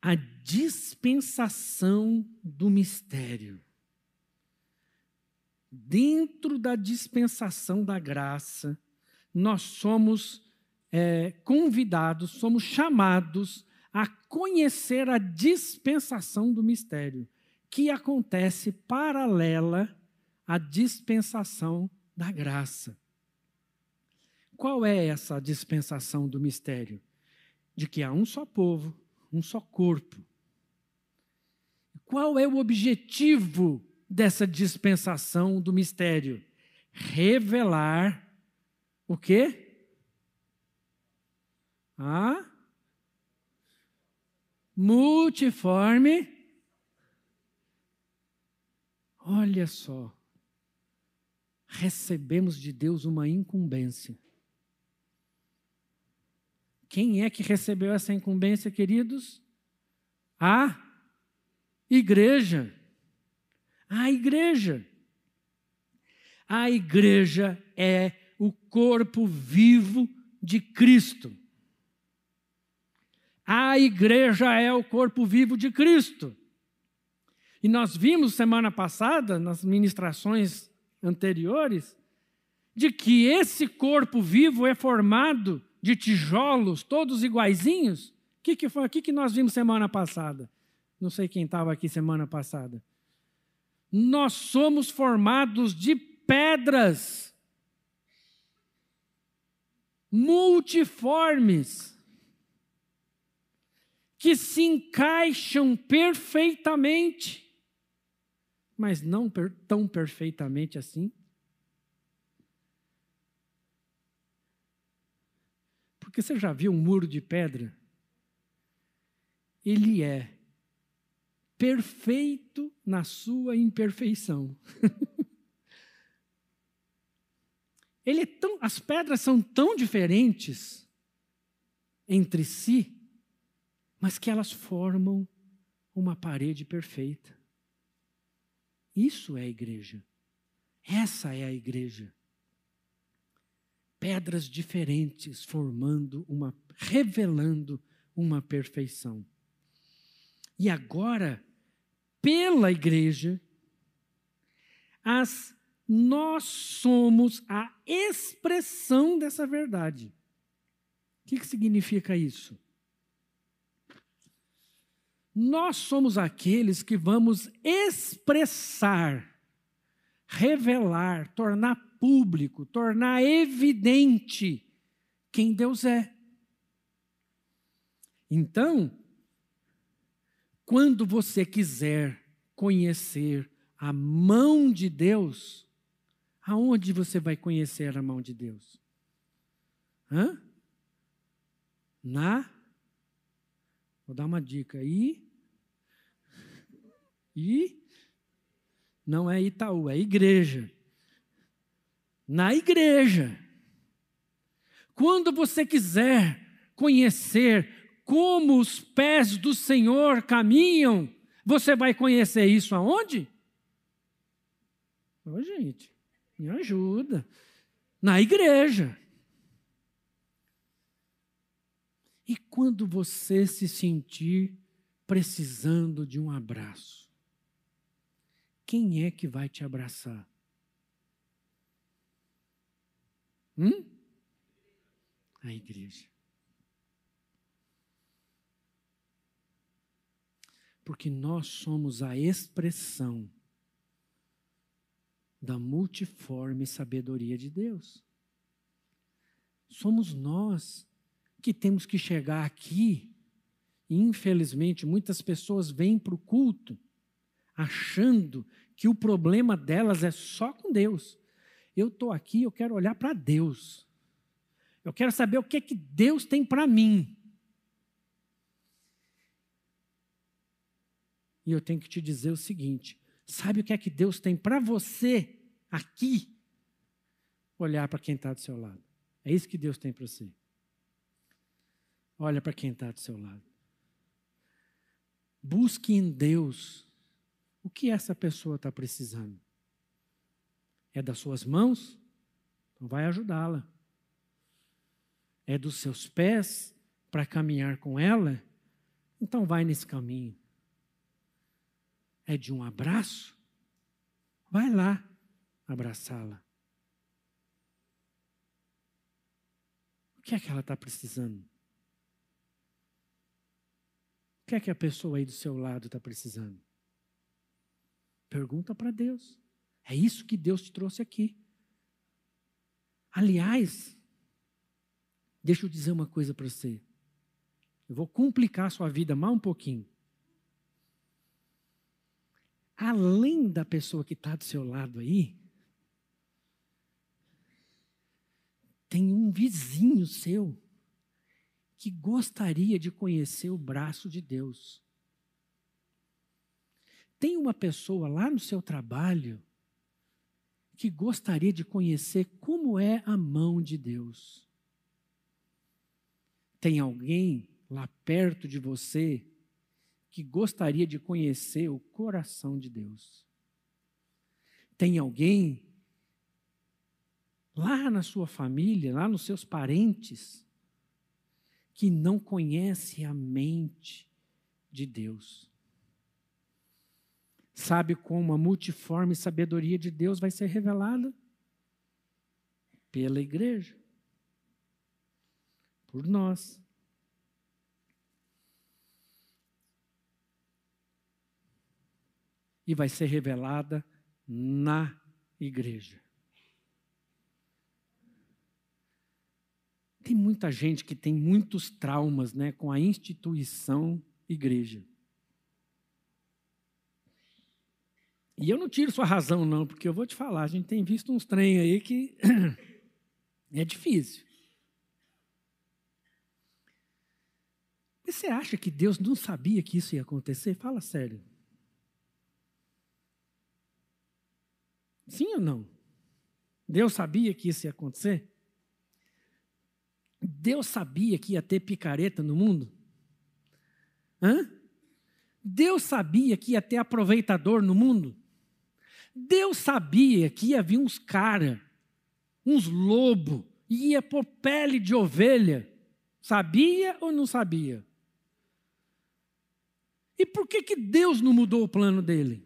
A 0.00 0.14
dispensação 0.14 2.24
do 2.42 2.70
mistério. 2.70 3.60
Dentro 5.70 6.58
da 6.58 6.76
dispensação 6.76 7.84
da 7.84 7.98
graça, 7.98 8.78
nós 9.34 9.62
somos 9.62 10.42
é, 10.90 11.32
convidados, 11.44 12.30
somos 12.30 12.62
chamados 12.62 13.66
a 13.92 14.06
conhecer 14.06 15.08
a 15.08 15.18
dispensação 15.18 16.52
do 16.52 16.62
mistério, 16.62 17.28
que 17.70 17.90
acontece 17.90 18.72
paralela 18.72 19.94
à 20.46 20.58
dispensação 20.58 21.90
da 22.16 22.32
graça. 22.32 22.96
Qual 24.56 24.84
é 24.84 25.06
essa 25.06 25.40
dispensação 25.40 26.28
do 26.28 26.40
mistério? 26.40 27.00
De 27.76 27.88
que 27.88 28.02
há 28.02 28.12
um 28.12 28.24
só 28.24 28.44
povo, 28.44 28.98
um 29.32 29.42
só 29.42 29.60
corpo. 29.60 30.16
Qual 32.04 32.38
é 32.38 32.46
o 32.48 32.56
objetivo 32.56 33.84
dessa 34.08 34.46
dispensação 34.46 35.60
do 35.60 35.72
mistério? 35.72 36.42
Revelar 36.90 38.26
o 39.06 39.16
quê? 39.16 39.66
A 41.98 42.44
multiforme. 44.74 46.28
Olha 49.18 49.66
só. 49.66 50.16
Recebemos 51.66 52.58
de 52.58 52.72
Deus 52.72 53.04
uma 53.04 53.28
incumbência. 53.28 54.18
Quem 56.88 57.22
é 57.22 57.30
que 57.30 57.42
recebeu 57.42 57.92
essa 57.92 58.12
incumbência, 58.12 58.70
queridos? 58.70 59.42
A 60.40 60.76
igreja. 61.90 62.72
A 63.88 64.10
igreja. 64.10 64.86
A 66.48 66.70
igreja 66.70 67.62
é 67.76 68.12
o 68.38 68.50
corpo 68.52 69.26
vivo 69.26 70.08
de 70.42 70.60
Cristo. 70.60 71.30
A 73.46 73.78
igreja 73.78 74.52
é 74.58 74.72
o 74.72 74.82
corpo 74.82 75.26
vivo 75.26 75.56
de 75.56 75.70
Cristo. 75.70 76.34
E 77.62 77.68
nós 77.68 77.96
vimos 77.96 78.34
semana 78.34 78.70
passada, 78.70 79.38
nas 79.38 79.64
ministrações 79.64 80.70
anteriores, 81.02 81.96
de 82.74 82.92
que 82.92 83.26
esse 83.26 83.66
corpo 83.66 84.22
vivo 84.22 84.66
é 84.66 84.74
formado 84.74 85.62
de 85.80 85.96
tijolos, 85.96 86.82
todos 86.82 87.22
iguaizinhos. 87.22 88.08
O 88.08 88.14
que, 88.42 88.56
que 88.56 88.68
foi 88.68 88.84
aqui 88.84 89.02
que 89.02 89.12
nós 89.12 89.34
vimos 89.34 89.52
semana 89.52 89.88
passada? 89.88 90.50
Não 91.00 91.10
sei 91.10 91.28
quem 91.28 91.44
estava 91.44 91.72
aqui 91.72 91.88
semana 91.88 92.26
passada. 92.26 92.82
Nós 93.90 94.32
somos 94.32 94.90
formados 94.90 95.74
de 95.74 95.94
pedras 95.94 97.28
multiformes, 100.10 101.96
que 104.18 104.34
se 104.34 104.62
encaixam 104.62 105.76
perfeitamente, 105.76 107.46
mas 108.76 109.02
não 109.02 109.30
tão 109.66 109.86
perfeitamente 109.86 110.78
assim. 110.78 111.12
Porque 116.08 116.22
você 116.22 116.38
já 116.38 116.54
viu 116.54 116.72
um 116.72 116.80
muro 116.80 117.06
de 117.06 117.20
pedra? 117.20 117.78
Ele 119.62 120.02
é 120.02 120.34
perfeito 121.58 122.74
na 122.84 123.04
sua 123.04 123.54
imperfeição. 123.54 124.58
Ele 128.06 128.22
é 128.22 128.26
tão, 128.26 128.56
as 128.62 128.78
pedras 128.78 129.20
são 129.20 129.42
tão 129.42 129.76
diferentes 129.76 130.88
entre 132.08 132.42
si, 132.42 132.98
mas 134.00 134.18
que 134.18 134.30
elas 134.30 134.50
formam 134.50 135.28
uma 135.94 136.16
parede 136.16 136.64
perfeita. 136.64 137.38
Isso 138.96 139.36
é 139.36 139.42
a 139.42 139.46
igreja. 139.46 140.02
Essa 140.82 141.34
é 141.34 141.44
a 141.44 141.52
igreja. 141.52 142.10
Pedras 144.00 144.44
diferentes 144.44 145.44
formando 145.44 146.24
uma, 146.28 146.54
revelando 146.76 147.82
uma 148.14 148.40
perfeição. 148.40 149.24
E 150.58 150.68
agora, 150.68 151.42
pela 152.20 152.70
igreja, 152.70 153.40
as 155.04 155.56
nós 155.88 156.44
somos 156.44 157.42
a 157.48 157.74
expressão 157.86 159.18
dessa 159.18 159.46
verdade. 159.46 160.12
O 161.24 161.28
que, 161.28 161.40
que 161.40 161.46
significa 161.46 162.14
isso? 162.14 162.58
Nós 165.34 165.76
somos 165.76 166.18
aqueles 166.18 166.82
que 166.82 166.96
vamos 166.96 167.50
expressar, 167.64 169.27
revelar, 170.28 171.32
tornar 171.34 171.74
público, 171.98 172.64
tornar 172.64 173.22
evidente 173.22 174.64
quem 175.32 175.52
Deus 175.52 175.84
é. 175.84 176.14
Então, 178.30 178.96
quando 180.64 181.04
você 181.04 181.44
quiser 181.44 182.22
conhecer 182.54 183.50
a 183.76 183.92
mão 183.92 184.70
de 184.70 184.88
Deus, 184.88 185.68
Aonde 186.48 186.94
você 186.94 187.20
vai 187.20 187.36
conhecer 187.36 187.94
a 187.94 188.00
mão 188.00 188.22
de 188.22 188.32
Deus? 188.32 188.80
Hã? 190.10 190.42
Na. 192.02 192.50
Vou 194.06 194.16
dar 194.16 194.24
uma 194.24 194.40
dica 194.40 194.78
aí. 194.78 195.30
E. 197.36 197.86
Não 199.08 199.30
é 199.30 199.40
Itaú, 199.40 199.88
é 199.88 199.96
igreja. 199.96 200.70
Na 202.28 202.54
igreja. 202.54 203.42
Quando 204.94 205.32
você 205.32 205.64
quiser 205.64 206.38
conhecer 206.76 208.02
como 208.04 208.60
os 208.60 208.80
pés 208.80 209.38
do 209.38 209.54
Senhor 209.54 210.20
caminham, 210.24 211.08
você 211.42 211.74
vai 211.74 211.94
conhecer 211.94 212.44
isso 212.44 212.74
aonde? 212.74 213.26
Ô, 215.24 215.30
oh, 215.30 215.42
gente, 215.42 215.90
me 216.38 216.50
ajuda. 216.50 217.26
Na 218.02 218.20
igreja. 218.20 218.94
E 222.26 222.36
quando 222.36 222.86
você 222.86 223.46
se 223.46 223.66
sentir 223.66 224.54
precisando 225.06 226.06
de 226.06 226.20
um 226.20 226.30
abraço, 226.30 227.07
quem 228.68 229.02
é 229.02 229.10
que 229.10 229.26
vai 229.26 229.48
te 229.48 229.64
abraçar? 229.64 230.28
Hum? 233.56 233.82
A 235.42 235.50
igreja. 235.50 236.06
Porque 240.84 241.08
nós 241.08 241.46
somos 241.46 242.02
a 242.02 242.14
expressão 242.14 243.32
da 245.40 245.58
multiforme 245.58 246.66
sabedoria 246.66 247.38
de 247.38 247.48
Deus. 247.48 248.04
Somos 249.66 250.12
nós 250.12 250.86
que 251.40 251.54
temos 251.54 251.86
que 251.86 251.96
chegar 251.96 252.44
aqui. 252.44 253.16
E, 253.88 253.96
infelizmente, 253.96 254.84
muitas 254.84 255.22
pessoas 255.22 255.70
vêm 255.70 255.98
para 255.98 256.14
o 256.14 256.18
culto 256.18 256.78
achando 257.58 258.46
que 258.76 258.86
o 258.86 258.94
problema 258.94 259.56
delas 259.56 260.04
é 260.04 260.12
só 260.12 260.52
com 260.52 260.72
Deus. 260.72 261.18
Eu 261.76 261.88
estou 261.88 262.12
aqui, 262.12 262.44
eu 262.44 262.52
quero 262.52 262.74
olhar 262.74 262.94
para 262.94 263.12
Deus. 263.12 263.84
Eu 264.84 264.92
quero 264.92 265.10
saber 265.10 265.38
o 265.38 265.42
que 265.42 265.56
é 265.56 265.60
que 265.60 265.74
Deus 265.74 266.24
tem 266.24 266.44
para 266.44 266.68
mim. 266.68 267.16
E 271.44 271.50
eu 271.50 271.60
tenho 271.60 271.80
que 271.80 271.88
te 271.88 272.00
dizer 272.00 272.30
o 272.30 272.36
seguinte: 272.36 272.96
sabe 273.26 273.60
o 273.60 273.64
que 273.64 273.72
é 273.72 273.78
que 273.78 273.90
Deus 273.90 274.20
tem 274.20 274.36
para 274.36 274.60
você 274.60 275.36
aqui? 275.68 276.32
Olhar 277.58 277.88
para 277.88 277.98
quem 277.98 278.14
está 278.14 278.32
do 278.32 278.40
seu 278.40 278.56
lado. 278.56 278.82
É 279.24 279.32
isso 279.32 279.48
que 279.48 279.58
Deus 279.58 279.76
tem 279.76 279.92
para 279.92 280.06
você. 280.06 280.30
Olha 282.16 282.40
para 282.40 282.52
quem 282.52 282.70
está 282.70 282.92
do 282.92 283.00
seu 283.00 283.16
lado. 283.16 283.42
Busque 285.42 285.94
em 285.94 286.10
Deus 286.10 286.87
o 287.68 287.70
que 287.70 287.90
essa 287.90 288.14
pessoa 288.14 288.56
está 288.56 288.72
precisando. 288.72 289.38
É 290.92 291.02
das 291.02 291.18
suas 291.18 291.44
mãos? 291.44 292.00
Então 292.72 292.88
vai 292.88 293.04
ajudá-la. 293.04 293.62
É 295.46 295.58
dos 295.58 295.76
seus 295.76 296.08
pés 296.08 296.74
para 297.10 297.26
caminhar 297.26 297.76
com 297.76 298.00
ela? 298.00 298.42
Então 299.20 299.44
vai 299.44 299.64
nesse 299.64 299.86
caminho. 299.86 300.34
É 302.26 302.36
de 302.36 302.52
um 302.52 302.62
abraço? 302.62 303.36
Vai 304.50 304.70
lá 304.70 305.06
abraçá-la. 305.66 306.42
O 310.18 310.22
que 310.22 310.34
é 310.34 310.40
que 310.40 310.50
ela 310.50 310.60
está 310.60 310.76
precisando? 310.76 311.48
que 314.48 314.54
é 314.54 314.60
que 314.60 314.70
a 314.70 314.74
pessoa 314.74 315.18
aí 315.18 315.26
do 315.26 315.30
seu 315.30 315.58
lado 315.58 315.86
está 315.86 316.00
precisando? 316.00 316.58
Pergunta 318.28 318.74
para 318.74 318.90
Deus. 318.90 319.38
É 319.84 319.94
isso 319.94 320.24
que 320.24 320.36
Deus 320.36 320.62
te 320.62 320.72
trouxe 320.72 321.00
aqui. 321.00 321.36
Aliás, 323.10 323.96
deixa 325.42 325.64
eu 325.64 325.70
dizer 325.70 325.92
uma 325.92 326.06
coisa 326.06 326.34
para 326.34 326.48
você. 326.48 326.80
Eu 327.88 327.94
vou 327.94 328.06
complicar 328.06 328.66
a 328.66 328.70
sua 328.70 328.90
vida 328.90 329.16
mais 329.16 329.34
um 329.34 329.38
pouquinho. 329.38 329.88
Além 332.76 333.50
da 333.50 333.64
pessoa 333.64 334.04
que 334.04 334.12
está 334.12 334.36
do 334.36 334.44
seu 334.44 334.62
lado 334.62 335.00
aí, 335.00 335.36
tem 338.88 339.12
um 339.12 339.32
vizinho 339.32 340.06
seu 340.06 340.56
que 341.76 341.90
gostaria 341.90 342.78
de 342.78 342.90
conhecer 342.90 343.50
o 343.50 343.58
braço 343.58 344.08
de 344.08 344.20
Deus. 344.20 344.82
Tem 347.18 347.36
uma 347.36 347.52
pessoa 347.52 348.08
lá 348.08 348.30
no 348.30 348.38
seu 348.38 348.62
trabalho 348.62 349.42
que 350.76 350.88
gostaria 350.88 351.52
de 351.52 351.64
conhecer 351.64 352.24
como 352.40 352.78
é 352.78 353.02
a 353.04 353.16
mão 353.16 353.60
de 353.60 353.76
Deus. 353.76 354.46
Tem 356.60 356.78
alguém 356.78 357.48
lá 357.68 357.88
perto 358.04 358.46
de 358.46 358.58
você 358.58 359.24
que 360.10 360.22
gostaria 360.22 360.86
de 360.86 360.98
conhecer 360.98 361.68
o 361.68 361.80
coração 361.80 362.58
de 362.58 362.70
Deus. 362.70 363.26
Tem 364.76 364.98
alguém 364.98 365.62
lá 367.56 367.90
na 367.90 368.02
sua 368.02 368.28
família, 368.28 368.94
lá 368.94 369.08
nos 369.08 369.22
seus 369.22 369.44
parentes, 369.44 370.46
que 371.74 371.90
não 371.90 372.18
conhece 372.18 373.04
a 373.04 373.12
mente 373.12 374.08
de 374.70 374.86
Deus. 374.86 375.50
Sabe 377.58 377.96
como 377.96 378.32
a 378.32 378.38
multiforme 378.38 379.16
sabedoria 379.16 379.76
de 379.76 379.90
Deus 379.90 380.20
vai 380.20 380.30
ser 380.30 380.46
revelada? 380.46 381.12
Pela 382.88 383.20
igreja. 383.20 383.76
Por 385.88 386.06
nós. 386.06 386.62
E 392.64 392.76
vai 392.76 392.88
ser 392.88 393.06
revelada 393.06 393.84
na 394.24 394.96
igreja. 395.40 396.00
Tem 400.04 400.14
muita 400.14 400.52
gente 400.52 400.84
que 400.84 400.94
tem 400.94 401.12
muitos 401.12 401.70
traumas 401.70 402.32
né, 402.32 402.52
com 402.52 402.70
a 402.70 402.78
instituição 402.78 404.00
igreja. 404.28 404.86
E 408.40 408.50
eu 408.50 408.56
não 408.56 408.68
tiro 408.68 408.92
sua 408.92 409.04
razão, 409.04 409.44
não, 409.44 409.66
porque 409.66 409.88
eu 409.88 409.92
vou 409.92 410.06
te 410.06 410.14
falar, 410.14 410.44
a 410.44 410.46
gente 410.46 410.66
tem 410.66 410.84
visto 410.84 411.12
uns 411.12 411.24
trem 411.24 411.58
aí 411.58 411.80
que 411.80 412.16
é 413.52 413.64
difícil. 413.64 414.24
Mas 418.06 418.14
você 418.14 418.28
acha 418.28 418.56
que 418.56 418.70
Deus 418.70 418.98
não 418.98 419.16
sabia 419.16 419.60
que 419.60 419.76
isso 419.76 419.96
ia 419.96 420.02
acontecer? 420.02 420.54
Fala 420.54 420.80
sério. 420.80 421.20
Sim 425.08 425.34
ou 425.34 425.40
não? 425.40 425.68
Deus 426.68 426.92
sabia 426.92 427.34
que 427.34 427.48
isso 427.48 427.66
ia 427.66 427.70
acontecer? 427.70 428.30
Deus 430.20 430.66
sabia 430.66 431.18
que 431.18 431.32
ia 431.32 431.42
ter 431.42 431.60
picareta 431.60 432.22
no 432.22 432.36
mundo? 432.36 432.70
Hã? 434.22 434.48
Deus 435.42 435.82
sabia 435.82 436.36
que 436.36 436.52
ia 436.52 436.62
ter 436.62 436.76
aproveitador 436.76 437.62
no 437.62 437.74
mundo? 437.74 438.17
Deus 439.26 439.58
sabia 439.58 440.30
que 440.30 440.48
ia 440.48 440.62
vir 440.62 440.78
uns 440.78 440.98
cara, 440.98 441.60
uns 442.44 442.66
lobo, 442.66 443.46
ia 443.68 444.00
pôr 444.00 444.24
pele 444.24 444.78
de 444.78 444.94
ovelha. 444.94 445.68
Sabia 446.20 446.96
ou 447.00 447.10
não 447.10 447.26
sabia? 447.26 447.84
E 450.18 450.26
por 450.26 450.46
que, 450.46 450.62
que 450.62 450.76
Deus 450.76 451.20
não 451.20 451.32
mudou 451.32 451.62
o 451.62 451.68
plano 451.68 452.02
dele? 452.02 452.44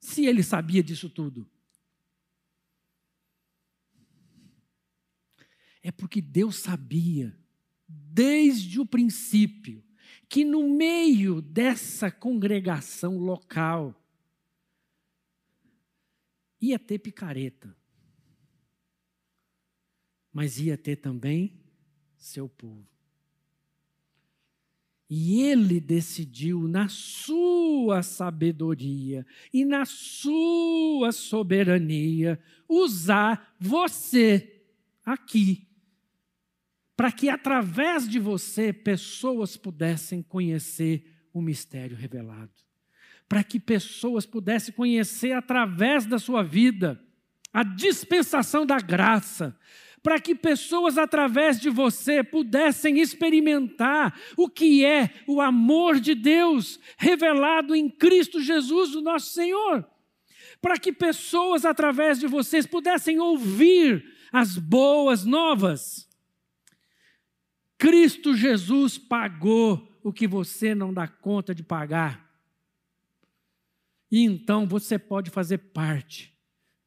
Se 0.00 0.26
ele 0.26 0.42
sabia 0.42 0.82
disso 0.82 1.08
tudo. 1.08 1.48
É 5.82 5.92
porque 5.92 6.20
Deus 6.20 6.56
sabia, 6.56 7.36
desde 7.86 8.80
o 8.80 8.86
princípio, 8.86 9.84
que 10.28 10.44
no 10.44 10.68
meio 10.68 11.40
dessa 11.40 12.10
congregação 12.10 13.18
local 13.18 13.94
ia 16.68 16.78
ter 16.78 16.98
picareta, 16.98 17.76
mas 20.32 20.58
ia 20.58 20.76
ter 20.76 20.96
também 20.96 21.60
seu 22.16 22.48
povo. 22.48 22.86
E 25.08 25.42
ele 25.42 25.80
decidiu, 25.80 26.66
na 26.66 26.88
sua 26.88 28.02
sabedoria 28.02 29.26
e 29.52 29.64
na 29.64 29.84
sua 29.84 31.12
soberania, 31.12 32.40
usar 32.68 33.54
você 33.60 34.62
aqui 35.04 35.68
para 36.96 37.12
que 37.12 37.28
através 37.28 38.08
de 38.08 38.18
você 38.18 38.72
pessoas 38.72 39.56
pudessem 39.56 40.22
conhecer 40.22 41.04
o 41.32 41.42
mistério 41.42 41.96
revelado, 41.96 42.52
para 43.28 43.42
que 43.42 43.58
pessoas 43.58 44.26
pudessem 44.26 44.74
conhecer 44.74 45.32
através 45.32 46.06
da 46.06 46.18
sua 46.18 46.42
vida 46.42 47.00
a 47.52 47.62
dispensação 47.62 48.66
da 48.66 48.80
graça, 48.80 49.56
para 50.02 50.20
que 50.20 50.34
pessoas 50.34 50.98
através 50.98 51.58
de 51.58 51.70
você 51.70 52.22
pudessem 52.22 53.00
experimentar 53.00 54.20
o 54.36 54.48
que 54.48 54.84
é 54.84 55.10
o 55.26 55.40
amor 55.40 55.98
de 55.98 56.14
Deus 56.14 56.78
revelado 56.98 57.74
em 57.74 57.88
Cristo 57.88 58.40
Jesus, 58.40 58.94
o 58.94 59.00
nosso 59.00 59.32
Senhor. 59.32 59.88
Para 60.60 60.78
que 60.78 60.92
pessoas 60.92 61.64
através 61.64 62.18
de 62.18 62.26
vocês 62.26 62.66
pudessem 62.66 63.18
ouvir 63.20 64.04
as 64.32 64.58
boas 64.58 65.24
novas. 65.24 66.08
Cristo 67.78 68.34
Jesus 68.34 68.98
pagou 68.98 69.88
o 70.02 70.12
que 70.12 70.26
você 70.26 70.74
não 70.74 70.92
dá 70.92 71.06
conta 71.06 71.54
de 71.54 71.62
pagar. 71.62 72.23
E 74.14 74.20
então 74.20 74.64
você 74.64 74.96
pode 74.96 75.28
fazer 75.28 75.58
parte 75.58 76.32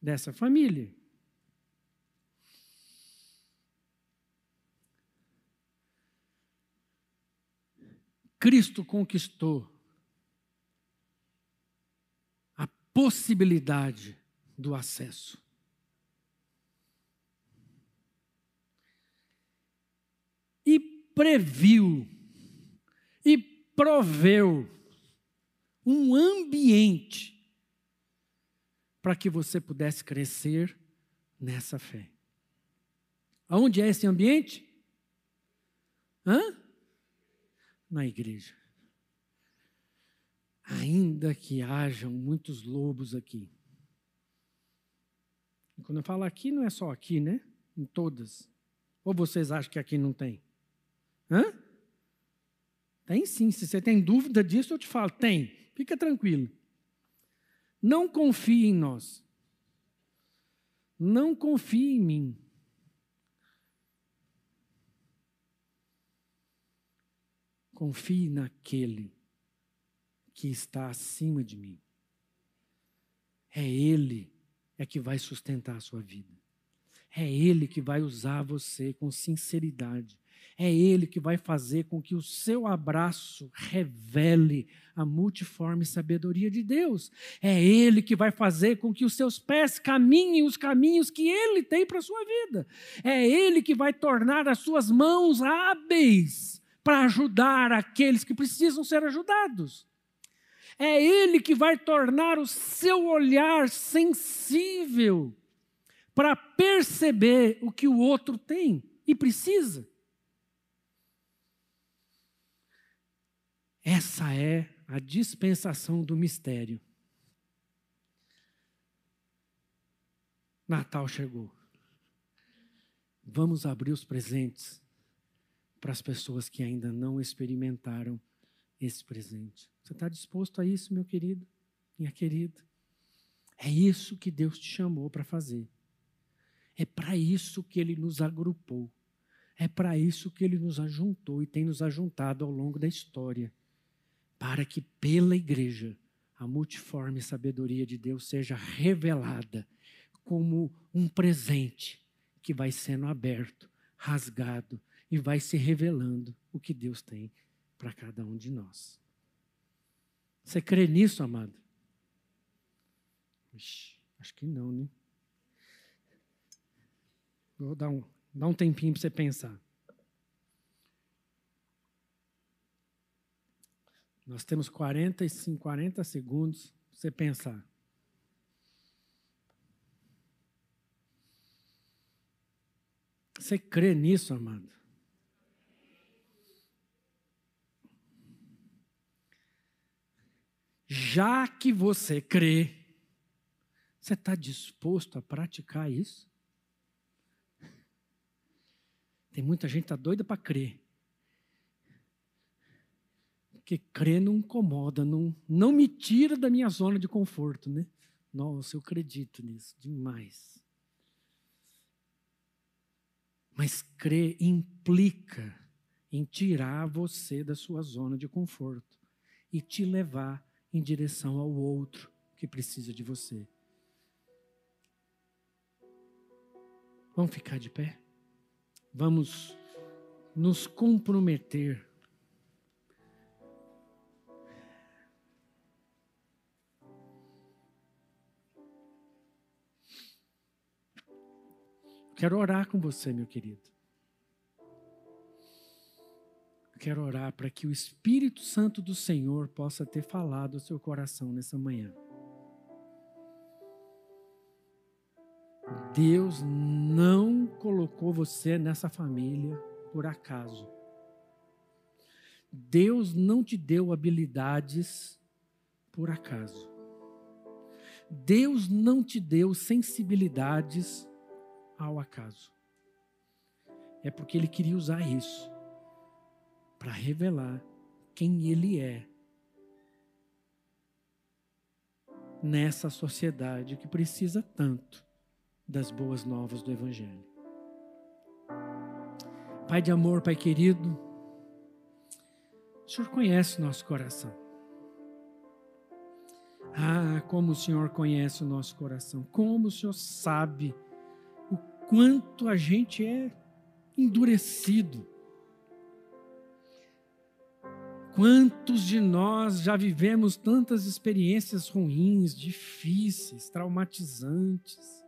dessa 0.00 0.32
família. 0.32 0.90
Cristo 8.40 8.82
conquistou 8.82 9.70
a 12.56 12.66
possibilidade 12.94 14.18
do 14.56 14.74
acesso. 14.74 15.36
E 20.64 20.80
previu 21.14 22.08
e 23.22 23.36
proveu 23.36 24.77
um 25.90 26.14
ambiente 26.14 27.34
para 29.00 29.16
que 29.16 29.30
você 29.30 29.58
pudesse 29.58 30.04
crescer 30.04 30.76
nessa 31.40 31.78
fé. 31.78 32.10
Aonde 33.48 33.80
é 33.80 33.88
esse 33.88 34.06
ambiente? 34.06 34.68
Hã? 36.26 36.38
Na 37.90 38.06
igreja. 38.06 38.54
Ainda 40.62 41.34
que 41.34 41.62
hajam 41.62 42.10
muitos 42.10 42.64
lobos 42.64 43.14
aqui. 43.14 43.50
E 45.78 45.82
quando 45.82 45.98
eu 45.98 46.04
falo 46.04 46.24
aqui, 46.24 46.50
não 46.50 46.64
é 46.64 46.68
só 46.68 46.90
aqui, 46.90 47.18
né? 47.18 47.40
Em 47.74 47.86
todas. 47.86 48.46
Ou 49.02 49.14
vocês 49.14 49.50
acham 49.50 49.70
que 49.70 49.78
aqui 49.78 49.96
não 49.96 50.12
tem? 50.12 50.42
Hã? 51.30 51.44
Tem 53.06 53.24
sim. 53.24 53.50
Se 53.50 53.66
você 53.66 53.80
tem 53.80 54.02
dúvida 54.02 54.44
disso, 54.44 54.74
eu 54.74 54.78
te 54.78 54.86
falo. 54.86 55.10
Tem. 55.10 55.56
Fica 55.78 55.96
tranquilo. 55.96 56.50
Não 57.80 58.08
confie 58.08 58.66
em 58.66 58.74
nós. 58.74 59.24
Não 60.98 61.36
confie 61.36 61.94
em 61.94 62.00
mim. 62.00 62.36
Confie 67.72 68.28
naquele 68.28 69.16
que 70.34 70.48
está 70.48 70.90
acima 70.90 71.44
de 71.44 71.56
mim. 71.56 71.80
É 73.54 73.64
Ele 73.64 74.34
é 74.76 74.84
que 74.84 74.98
vai 74.98 75.16
sustentar 75.16 75.76
a 75.76 75.80
sua 75.80 76.02
vida. 76.02 76.36
É 77.08 77.32
Ele 77.32 77.68
que 77.68 77.80
vai 77.80 78.02
usar 78.02 78.42
você 78.42 78.92
com 78.94 79.12
sinceridade. 79.12 80.18
É 80.60 80.74
Ele 80.74 81.06
que 81.06 81.20
vai 81.20 81.36
fazer 81.36 81.84
com 81.84 82.02
que 82.02 82.16
o 82.16 82.20
seu 82.20 82.66
abraço 82.66 83.48
revele 83.54 84.66
a 84.96 85.06
multiforme 85.06 85.86
sabedoria 85.86 86.50
de 86.50 86.64
Deus. 86.64 87.12
É 87.40 87.62
Ele 87.62 88.02
que 88.02 88.16
vai 88.16 88.32
fazer 88.32 88.78
com 88.78 88.92
que 88.92 89.04
os 89.04 89.14
seus 89.14 89.38
pés 89.38 89.78
caminhem 89.78 90.42
os 90.42 90.56
caminhos 90.56 91.12
que 91.12 91.28
Ele 91.28 91.62
tem 91.62 91.86
para 91.86 92.00
a 92.00 92.02
sua 92.02 92.24
vida. 92.24 92.66
É 93.04 93.24
Ele 93.24 93.62
que 93.62 93.72
vai 93.72 93.92
tornar 93.92 94.48
as 94.48 94.58
suas 94.58 94.90
mãos 94.90 95.40
hábeis 95.40 96.60
para 96.82 97.04
ajudar 97.04 97.70
aqueles 97.70 98.24
que 98.24 98.34
precisam 98.34 98.82
ser 98.82 99.04
ajudados. 99.04 99.86
É 100.76 101.00
Ele 101.00 101.38
que 101.38 101.54
vai 101.54 101.78
tornar 101.78 102.36
o 102.36 102.48
seu 102.48 103.06
olhar 103.06 103.68
sensível 103.68 105.32
para 106.16 106.34
perceber 106.34 107.58
o 107.62 107.70
que 107.70 107.86
o 107.86 107.98
outro 107.98 108.36
tem 108.36 108.82
e 109.06 109.14
precisa. 109.14 109.88
Essa 113.90 114.34
é 114.34 114.68
a 114.86 114.98
dispensação 114.98 116.04
do 116.04 116.14
mistério. 116.14 116.78
Natal 120.68 121.08
chegou. 121.08 121.50
Vamos 123.24 123.64
abrir 123.64 123.90
os 123.90 124.04
presentes 124.04 124.78
para 125.80 125.90
as 125.90 126.02
pessoas 126.02 126.50
que 126.50 126.62
ainda 126.62 126.92
não 126.92 127.18
experimentaram 127.18 128.20
esse 128.78 129.02
presente. 129.02 129.70
Você 129.82 129.94
está 129.94 130.06
disposto 130.06 130.60
a 130.60 130.66
isso, 130.66 130.92
meu 130.92 131.06
querido, 131.06 131.48
minha 131.98 132.12
querida? 132.12 132.62
É 133.56 133.70
isso 133.70 134.18
que 134.18 134.30
Deus 134.30 134.58
te 134.58 134.68
chamou 134.68 135.08
para 135.08 135.24
fazer. 135.24 135.66
É 136.76 136.84
para 136.84 137.16
isso 137.16 137.64
que 137.64 137.80
Ele 137.80 137.96
nos 137.96 138.20
agrupou. 138.20 138.92
É 139.56 139.66
para 139.66 139.96
isso 139.96 140.30
que 140.30 140.44
Ele 140.44 140.58
nos 140.58 140.78
ajuntou 140.78 141.42
e 141.42 141.46
tem 141.46 141.64
nos 141.64 141.80
ajuntado 141.80 142.44
ao 142.44 142.50
longo 142.50 142.78
da 142.78 142.86
história 142.86 143.50
para 144.38 144.64
que 144.64 144.80
pela 144.80 145.36
igreja 145.36 145.96
a 146.36 146.46
multiforme 146.46 147.20
sabedoria 147.20 147.84
de 147.84 147.98
Deus 147.98 148.28
seja 148.28 148.54
revelada 148.54 149.66
como 150.24 150.72
um 150.94 151.08
presente 151.08 152.00
que 152.40 152.54
vai 152.54 152.70
sendo 152.70 153.06
aberto, 153.06 153.70
rasgado 153.96 154.80
e 155.10 155.18
vai 155.18 155.40
se 155.40 155.56
revelando 155.56 156.36
o 156.52 156.60
que 156.60 156.72
Deus 156.72 157.02
tem 157.02 157.32
para 157.76 157.92
cada 157.92 158.24
um 158.24 158.36
de 158.36 158.50
nós. 158.50 159.00
Você 160.44 160.62
crê 160.62 160.86
nisso, 160.86 161.22
amado? 161.22 161.52
Ixi, 163.52 163.98
acho 164.18 164.34
que 164.34 164.46
não, 164.46 164.70
né? 164.70 164.88
Vou 167.58 167.74
dar 167.74 167.88
um, 167.88 168.02
dar 168.32 168.46
um 168.46 168.54
tempinho 168.54 168.92
para 168.92 169.00
você 169.00 169.10
pensar. 169.10 169.60
Nós 174.28 174.44
temos 174.44 174.68
45, 174.68 175.58
40 175.58 176.04
segundos 176.04 176.70
para 176.70 176.98
você 176.98 177.10
pensar. 177.10 177.66
Você 183.38 183.58
crê 183.58 183.94
nisso, 183.94 184.34
amado? 184.34 184.68
Já 190.86 191.48
que 191.48 191.72
você 191.72 192.20
crê, 192.20 192.74
você 193.98 194.12
está 194.12 194.34
disposto 194.34 195.18
a 195.18 195.22
praticar 195.22 195.90
isso? 195.90 196.30
Tem 199.30 199.42
muita 199.42 199.66
gente 199.66 199.84
que 199.84 199.86
está 199.86 199.96
doida 199.96 200.22
para 200.22 200.36
crer. 200.36 200.78
Porque 203.68 203.84
crer 203.92 204.18
não 204.18 204.36
incomoda, 204.36 205.04
não, 205.04 205.36
não 205.46 205.70
me 205.70 205.86
tira 205.86 206.38
da 206.38 206.48
minha 206.48 206.70
zona 206.70 206.98
de 206.98 207.06
conforto, 207.06 207.68
né? 207.68 207.86
Nossa, 208.32 208.74
eu 208.74 208.80
acredito 208.80 209.44
nisso 209.44 209.76
demais. 209.78 210.58
Mas 213.54 213.82
crer 213.98 214.38
implica 214.40 215.54
em 216.10 216.24
tirar 216.24 216.86
você 216.86 217.44
da 217.44 217.54
sua 217.54 217.82
zona 217.82 218.16
de 218.16 218.26
conforto 218.26 218.98
e 219.52 219.60
te 219.60 219.84
levar 219.84 220.42
em 220.72 220.80
direção 220.80 221.36
ao 221.36 221.52
outro 221.52 222.10
que 222.36 222.46
precisa 222.48 222.90
de 222.90 223.02
você. 223.02 223.46
Vamos 227.14 227.34
ficar 227.34 227.58
de 227.58 227.68
pé? 227.68 228.00
Vamos 228.94 229.54
nos 230.34 230.66
comprometer 230.66 231.87
Quero 242.18 242.36
orar 242.36 242.66
com 242.66 242.80
você, 242.80 243.12
meu 243.12 243.28
querido. 243.28 243.70
Quero 246.80 247.00
orar 247.04 247.32
para 247.32 247.48
que 247.48 247.64
o 247.64 247.70
Espírito 247.70 248.40
Santo 248.40 248.82
do 248.82 248.92
Senhor 248.92 249.46
possa 249.46 249.86
ter 249.86 250.02
falado 250.02 250.54
ao 250.54 250.60
seu 250.60 250.80
coração 250.80 251.30
nessa 251.30 251.56
manhã. 251.56 251.94
Deus 255.94 256.42
não 256.42 257.46
colocou 257.46 258.12
você 258.12 258.58
nessa 258.58 258.88
família 258.88 259.56
por 259.92 260.04
acaso. 260.04 260.68
Deus 262.50 263.14
não 263.14 263.44
te 263.44 263.56
deu 263.56 263.92
habilidades 263.92 265.20
por 265.92 266.10
acaso. 266.10 266.68
Deus 268.10 268.68
não 268.68 269.04
te 269.04 269.20
deu 269.20 269.54
sensibilidades 269.54 271.07
ao 271.78 271.98
acaso. 271.98 272.52
é 274.02 274.10
porque 274.10 274.36
ele 274.36 274.48
queria 274.48 274.76
usar 274.76 275.00
isso 275.00 275.50
para 276.78 276.92
revelar 276.92 277.60
quem 278.14 278.48
ele 278.48 278.78
é 278.78 279.06
nessa 282.42 282.88
sociedade 282.88 283.76
que 283.76 283.88
precisa 283.88 284.42
tanto 284.42 285.04
das 285.66 285.90
boas 285.90 286.24
novas 286.24 286.62
do 286.62 286.70
Evangelho. 286.70 287.24
Pai 289.66 289.82
de 289.82 289.90
amor, 289.90 290.22
Pai 290.22 290.34
querido, 290.34 290.98
o 292.86 292.88
Senhor 292.88 293.10
conhece 293.10 293.60
o 293.60 293.64
nosso 293.64 293.84
coração. 293.84 294.32
Ah, 296.74 297.20
como 297.28 297.52
o 297.52 297.56
Senhor 297.56 297.90
conhece 297.90 298.44
o 298.44 298.46
nosso 298.46 298.76
coração, 298.76 299.24
como 299.24 299.68
o 299.68 299.70
Senhor 299.70 299.92
sabe 299.92 300.74
quanto 301.88 302.48
a 302.48 302.56
gente 302.56 303.04
é 303.04 303.32
endurecido. 303.96 305.06
Quantos 308.14 308.82
de 308.82 309.00
nós 309.00 309.60
já 309.60 309.76
vivemos 309.76 310.36
tantas 310.36 310.86
experiências 310.86 311.68
ruins, 311.68 312.34
difíceis, 312.34 313.48
traumatizantes? 313.48 315.04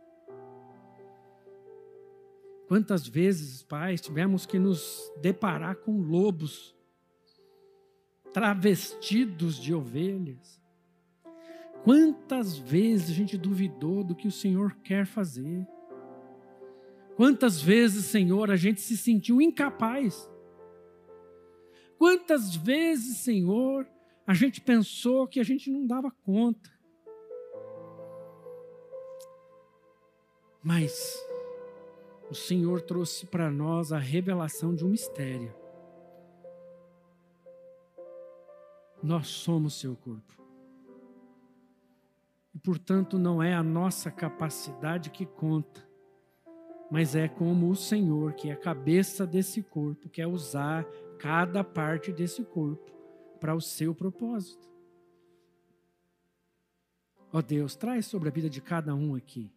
Quantas 2.67 3.05
vezes, 3.05 3.63
pais, 3.63 3.99
tivemos 3.99 4.45
que 4.45 4.57
nos 4.57 5.11
deparar 5.21 5.75
com 5.75 5.99
lobos 5.99 6.73
travestidos 8.33 9.59
de 9.59 9.73
ovelhas? 9.73 10.61
Quantas 11.83 12.57
vezes 12.57 13.09
a 13.09 13.13
gente 13.13 13.37
duvidou 13.37 14.05
do 14.05 14.15
que 14.15 14.27
o 14.27 14.31
Senhor 14.31 14.73
quer 14.83 15.05
fazer? 15.05 15.67
Quantas 17.21 17.61
vezes, 17.61 18.05
Senhor, 18.05 18.49
a 18.49 18.55
gente 18.55 18.81
se 18.81 18.97
sentiu 18.97 19.39
incapaz? 19.39 20.27
Quantas 21.95 22.55
vezes, 22.55 23.17
Senhor, 23.17 23.87
a 24.25 24.33
gente 24.33 24.59
pensou 24.59 25.27
que 25.27 25.39
a 25.39 25.43
gente 25.43 25.69
não 25.69 25.85
dava 25.85 26.09
conta? 26.25 26.71
Mas 30.63 31.23
o 32.27 32.33
Senhor 32.33 32.81
trouxe 32.81 33.27
para 33.27 33.51
nós 33.51 33.93
a 33.93 33.99
revelação 33.99 34.73
de 34.73 34.83
um 34.83 34.89
mistério. 34.89 35.53
Nós 39.03 39.27
somos 39.27 39.79
seu 39.79 39.95
corpo. 39.95 40.41
E, 42.51 42.57
portanto, 42.57 43.19
não 43.19 43.43
é 43.43 43.53
a 43.53 43.61
nossa 43.61 44.09
capacidade 44.09 45.11
que 45.11 45.27
conta, 45.27 45.90
mas 46.91 47.15
é 47.15 47.29
como 47.29 47.69
o 47.69 47.75
Senhor, 47.75 48.33
que 48.33 48.49
é 48.49 48.51
a 48.51 48.57
cabeça 48.57 49.25
desse 49.25 49.63
corpo, 49.63 50.09
quer 50.09 50.27
usar 50.27 50.83
cada 51.17 51.63
parte 51.63 52.11
desse 52.11 52.43
corpo 52.43 52.91
para 53.39 53.55
o 53.55 53.61
seu 53.61 53.95
propósito. 53.95 54.69
Ó 57.31 57.37
oh 57.37 57.41
Deus, 57.41 57.77
traz 57.77 58.05
sobre 58.05 58.27
a 58.27 58.31
vida 58.31 58.49
de 58.49 58.59
cada 58.59 58.93
um 58.93 59.15
aqui 59.15 59.49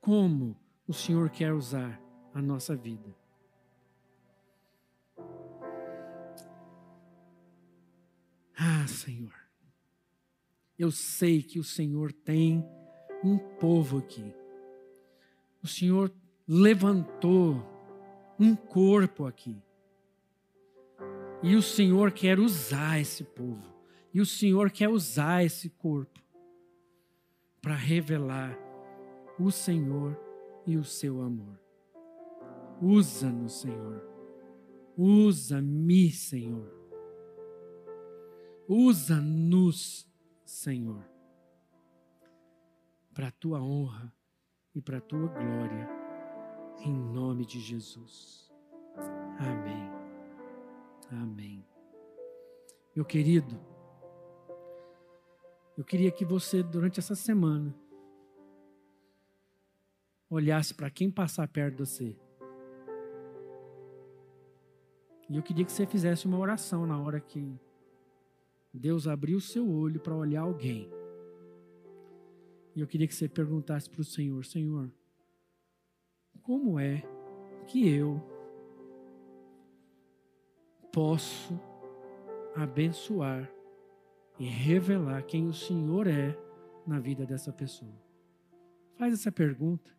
como 0.00 0.56
o 0.86 0.92
Senhor 0.92 1.30
quer 1.30 1.52
usar 1.52 2.00
a 2.34 2.42
nossa 2.42 2.74
vida. 2.74 3.14
Ah, 8.56 8.84
Senhor, 8.88 9.34
eu 10.76 10.90
sei 10.90 11.40
que 11.40 11.60
o 11.60 11.64
Senhor 11.64 12.12
tem 12.12 12.64
um 13.22 13.38
povo 13.38 13.98
aqui. 13.98 14.34
O 15.62 15.68
Senhor 15.68 16.12
levantou 16.48 17.62
um 18.40 18.56
corpo 18.56 19.26
aqui. 19.26 19.62
E 21.42 21.54
o 21.54 21.62
Senhor 21.62 22.10
quer 22.10 22.40
usar 22.40 22.98
esse 22.98 23.22
povo. 23.22 23.76
E 24.14 24.20
o 24.20 24.26
Senhor 24.26 24.70
quer 24.70 24.88
usar 24.88 25.44
esse 25.44 25.68
corpo 25.68 26.18
para 27.60 27.74
revelar 27.74 28.58
o 29.38 29.50
Senhor 29.50 30.18
e 30.66 30.76
o 30.76 30.84
seu 30.84 31.20
amor. 31.20 31.60
Usa-nos, 32.80 33.60
Senhor. 33.60 34.02
Usa-me, 34.96 36.10
Senhor. 36.10 36.72
Usa-nos, 38.66 40.08
Senhor, 40.44 41.04
para 43.14 43.28
a 43.28 43.32
tua 43.32 43.62
honra 43.62 44.12
e 44.74 44.80
para 44.80 44.98
a 44.98 45.00
tua 45.00 45.28
glória, 45.28 45.97
em 46.80 46.94
nome 46.94 47.44
de 47.44 47.60
Jesus. 47.60 48.52
Amém. 49.38 49.90
Amém. 51.10 51.64
Meu 52.94 53.04
querido, 53.04 53.58
eu 55.76 55.84
queria 55.84 56.10
que 56.10 56.24
você, 56.24 56.62
durante 56.62 56.98
essa 56.98 57.14
semana, 57.14 57.74
olhasse 60.28 60.74
para 60.74 60.90
quem 60.90 61.10
passar 61.10 61.46
perto 61.48 61.76
de 61.76 61.86
você. 61.86 62.16
E 65.28 65.36
eu 65.36 65.42
queria 65.42 65.64
que 65.64 65.72
você 65.72 65.86
fizesse 65.86 66.26
uma 66.26 66.38
oração 66.38 66.86
na 66.86 67.00
hora 67.00 67.20
que 67.20 67.54
Deus 68.72 69.06
abriu 69.06 69.38
o 69.38 69.40
seu 69.40 69.68
olho 69.70 70.00
para 70.00 70.14
olhar 70.14 70.42
alguém. 70.42 70.90
E 72.74 72.80
eu 72.80 72.86
queria 72.86 73.06
que 73.06 73.14
você 73.14 73.28
perguntasse 73.28 73.88
para 73.90 74.00
o 74.00 74.04
Senhor: 74.04 74.44
Senhor, 74.44 74.90
como 76.48 76.80
é 76.80 77.02
que 77.66 77.94
eu 77.94 78.18
posso 80.90 81.60
abençoar 82.56 83.52
e 84.38 84.46
revelar 84.46 85.22
quem 85.24 85.46
o 85.46 85.52
Senhor 85.52 86.06
é 86.06 86.34
na 86.86 86.98
vida 86.98 87.26
dessa 87.26 87.52
pessoa? 87.52 87.92
Faz 88.96 89.12
essa 89.12 89.30
pergunta. 89.30 89.90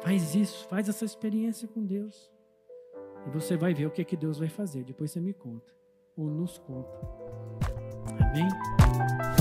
Faz 0.00 0.34
isso, 0.34 0.66
faz 0.66 0.88
essa 0.88 1.04
experiência 1.04 1.68
com 1.68 1.86
Deus. 1.86 2.28
E 3.24 3.30
você 3.30 3.56
vai 3.56 3.72
ver 3.72 3.86
o 3.86 3.90
que, 3.92 4.04
que 4.04 4.16
Deus 4.16 4.36
vai 4.36 4.48
fazer. 4.48 4.82
Depois 4.82 5.12
você 5.12 5.20
me 5.20 5.32
conta 5.32 5.72
ou 6.16 6.26
nos 6.26 6.58
conta. 6.58 6.98
Amém? 8.20 9.31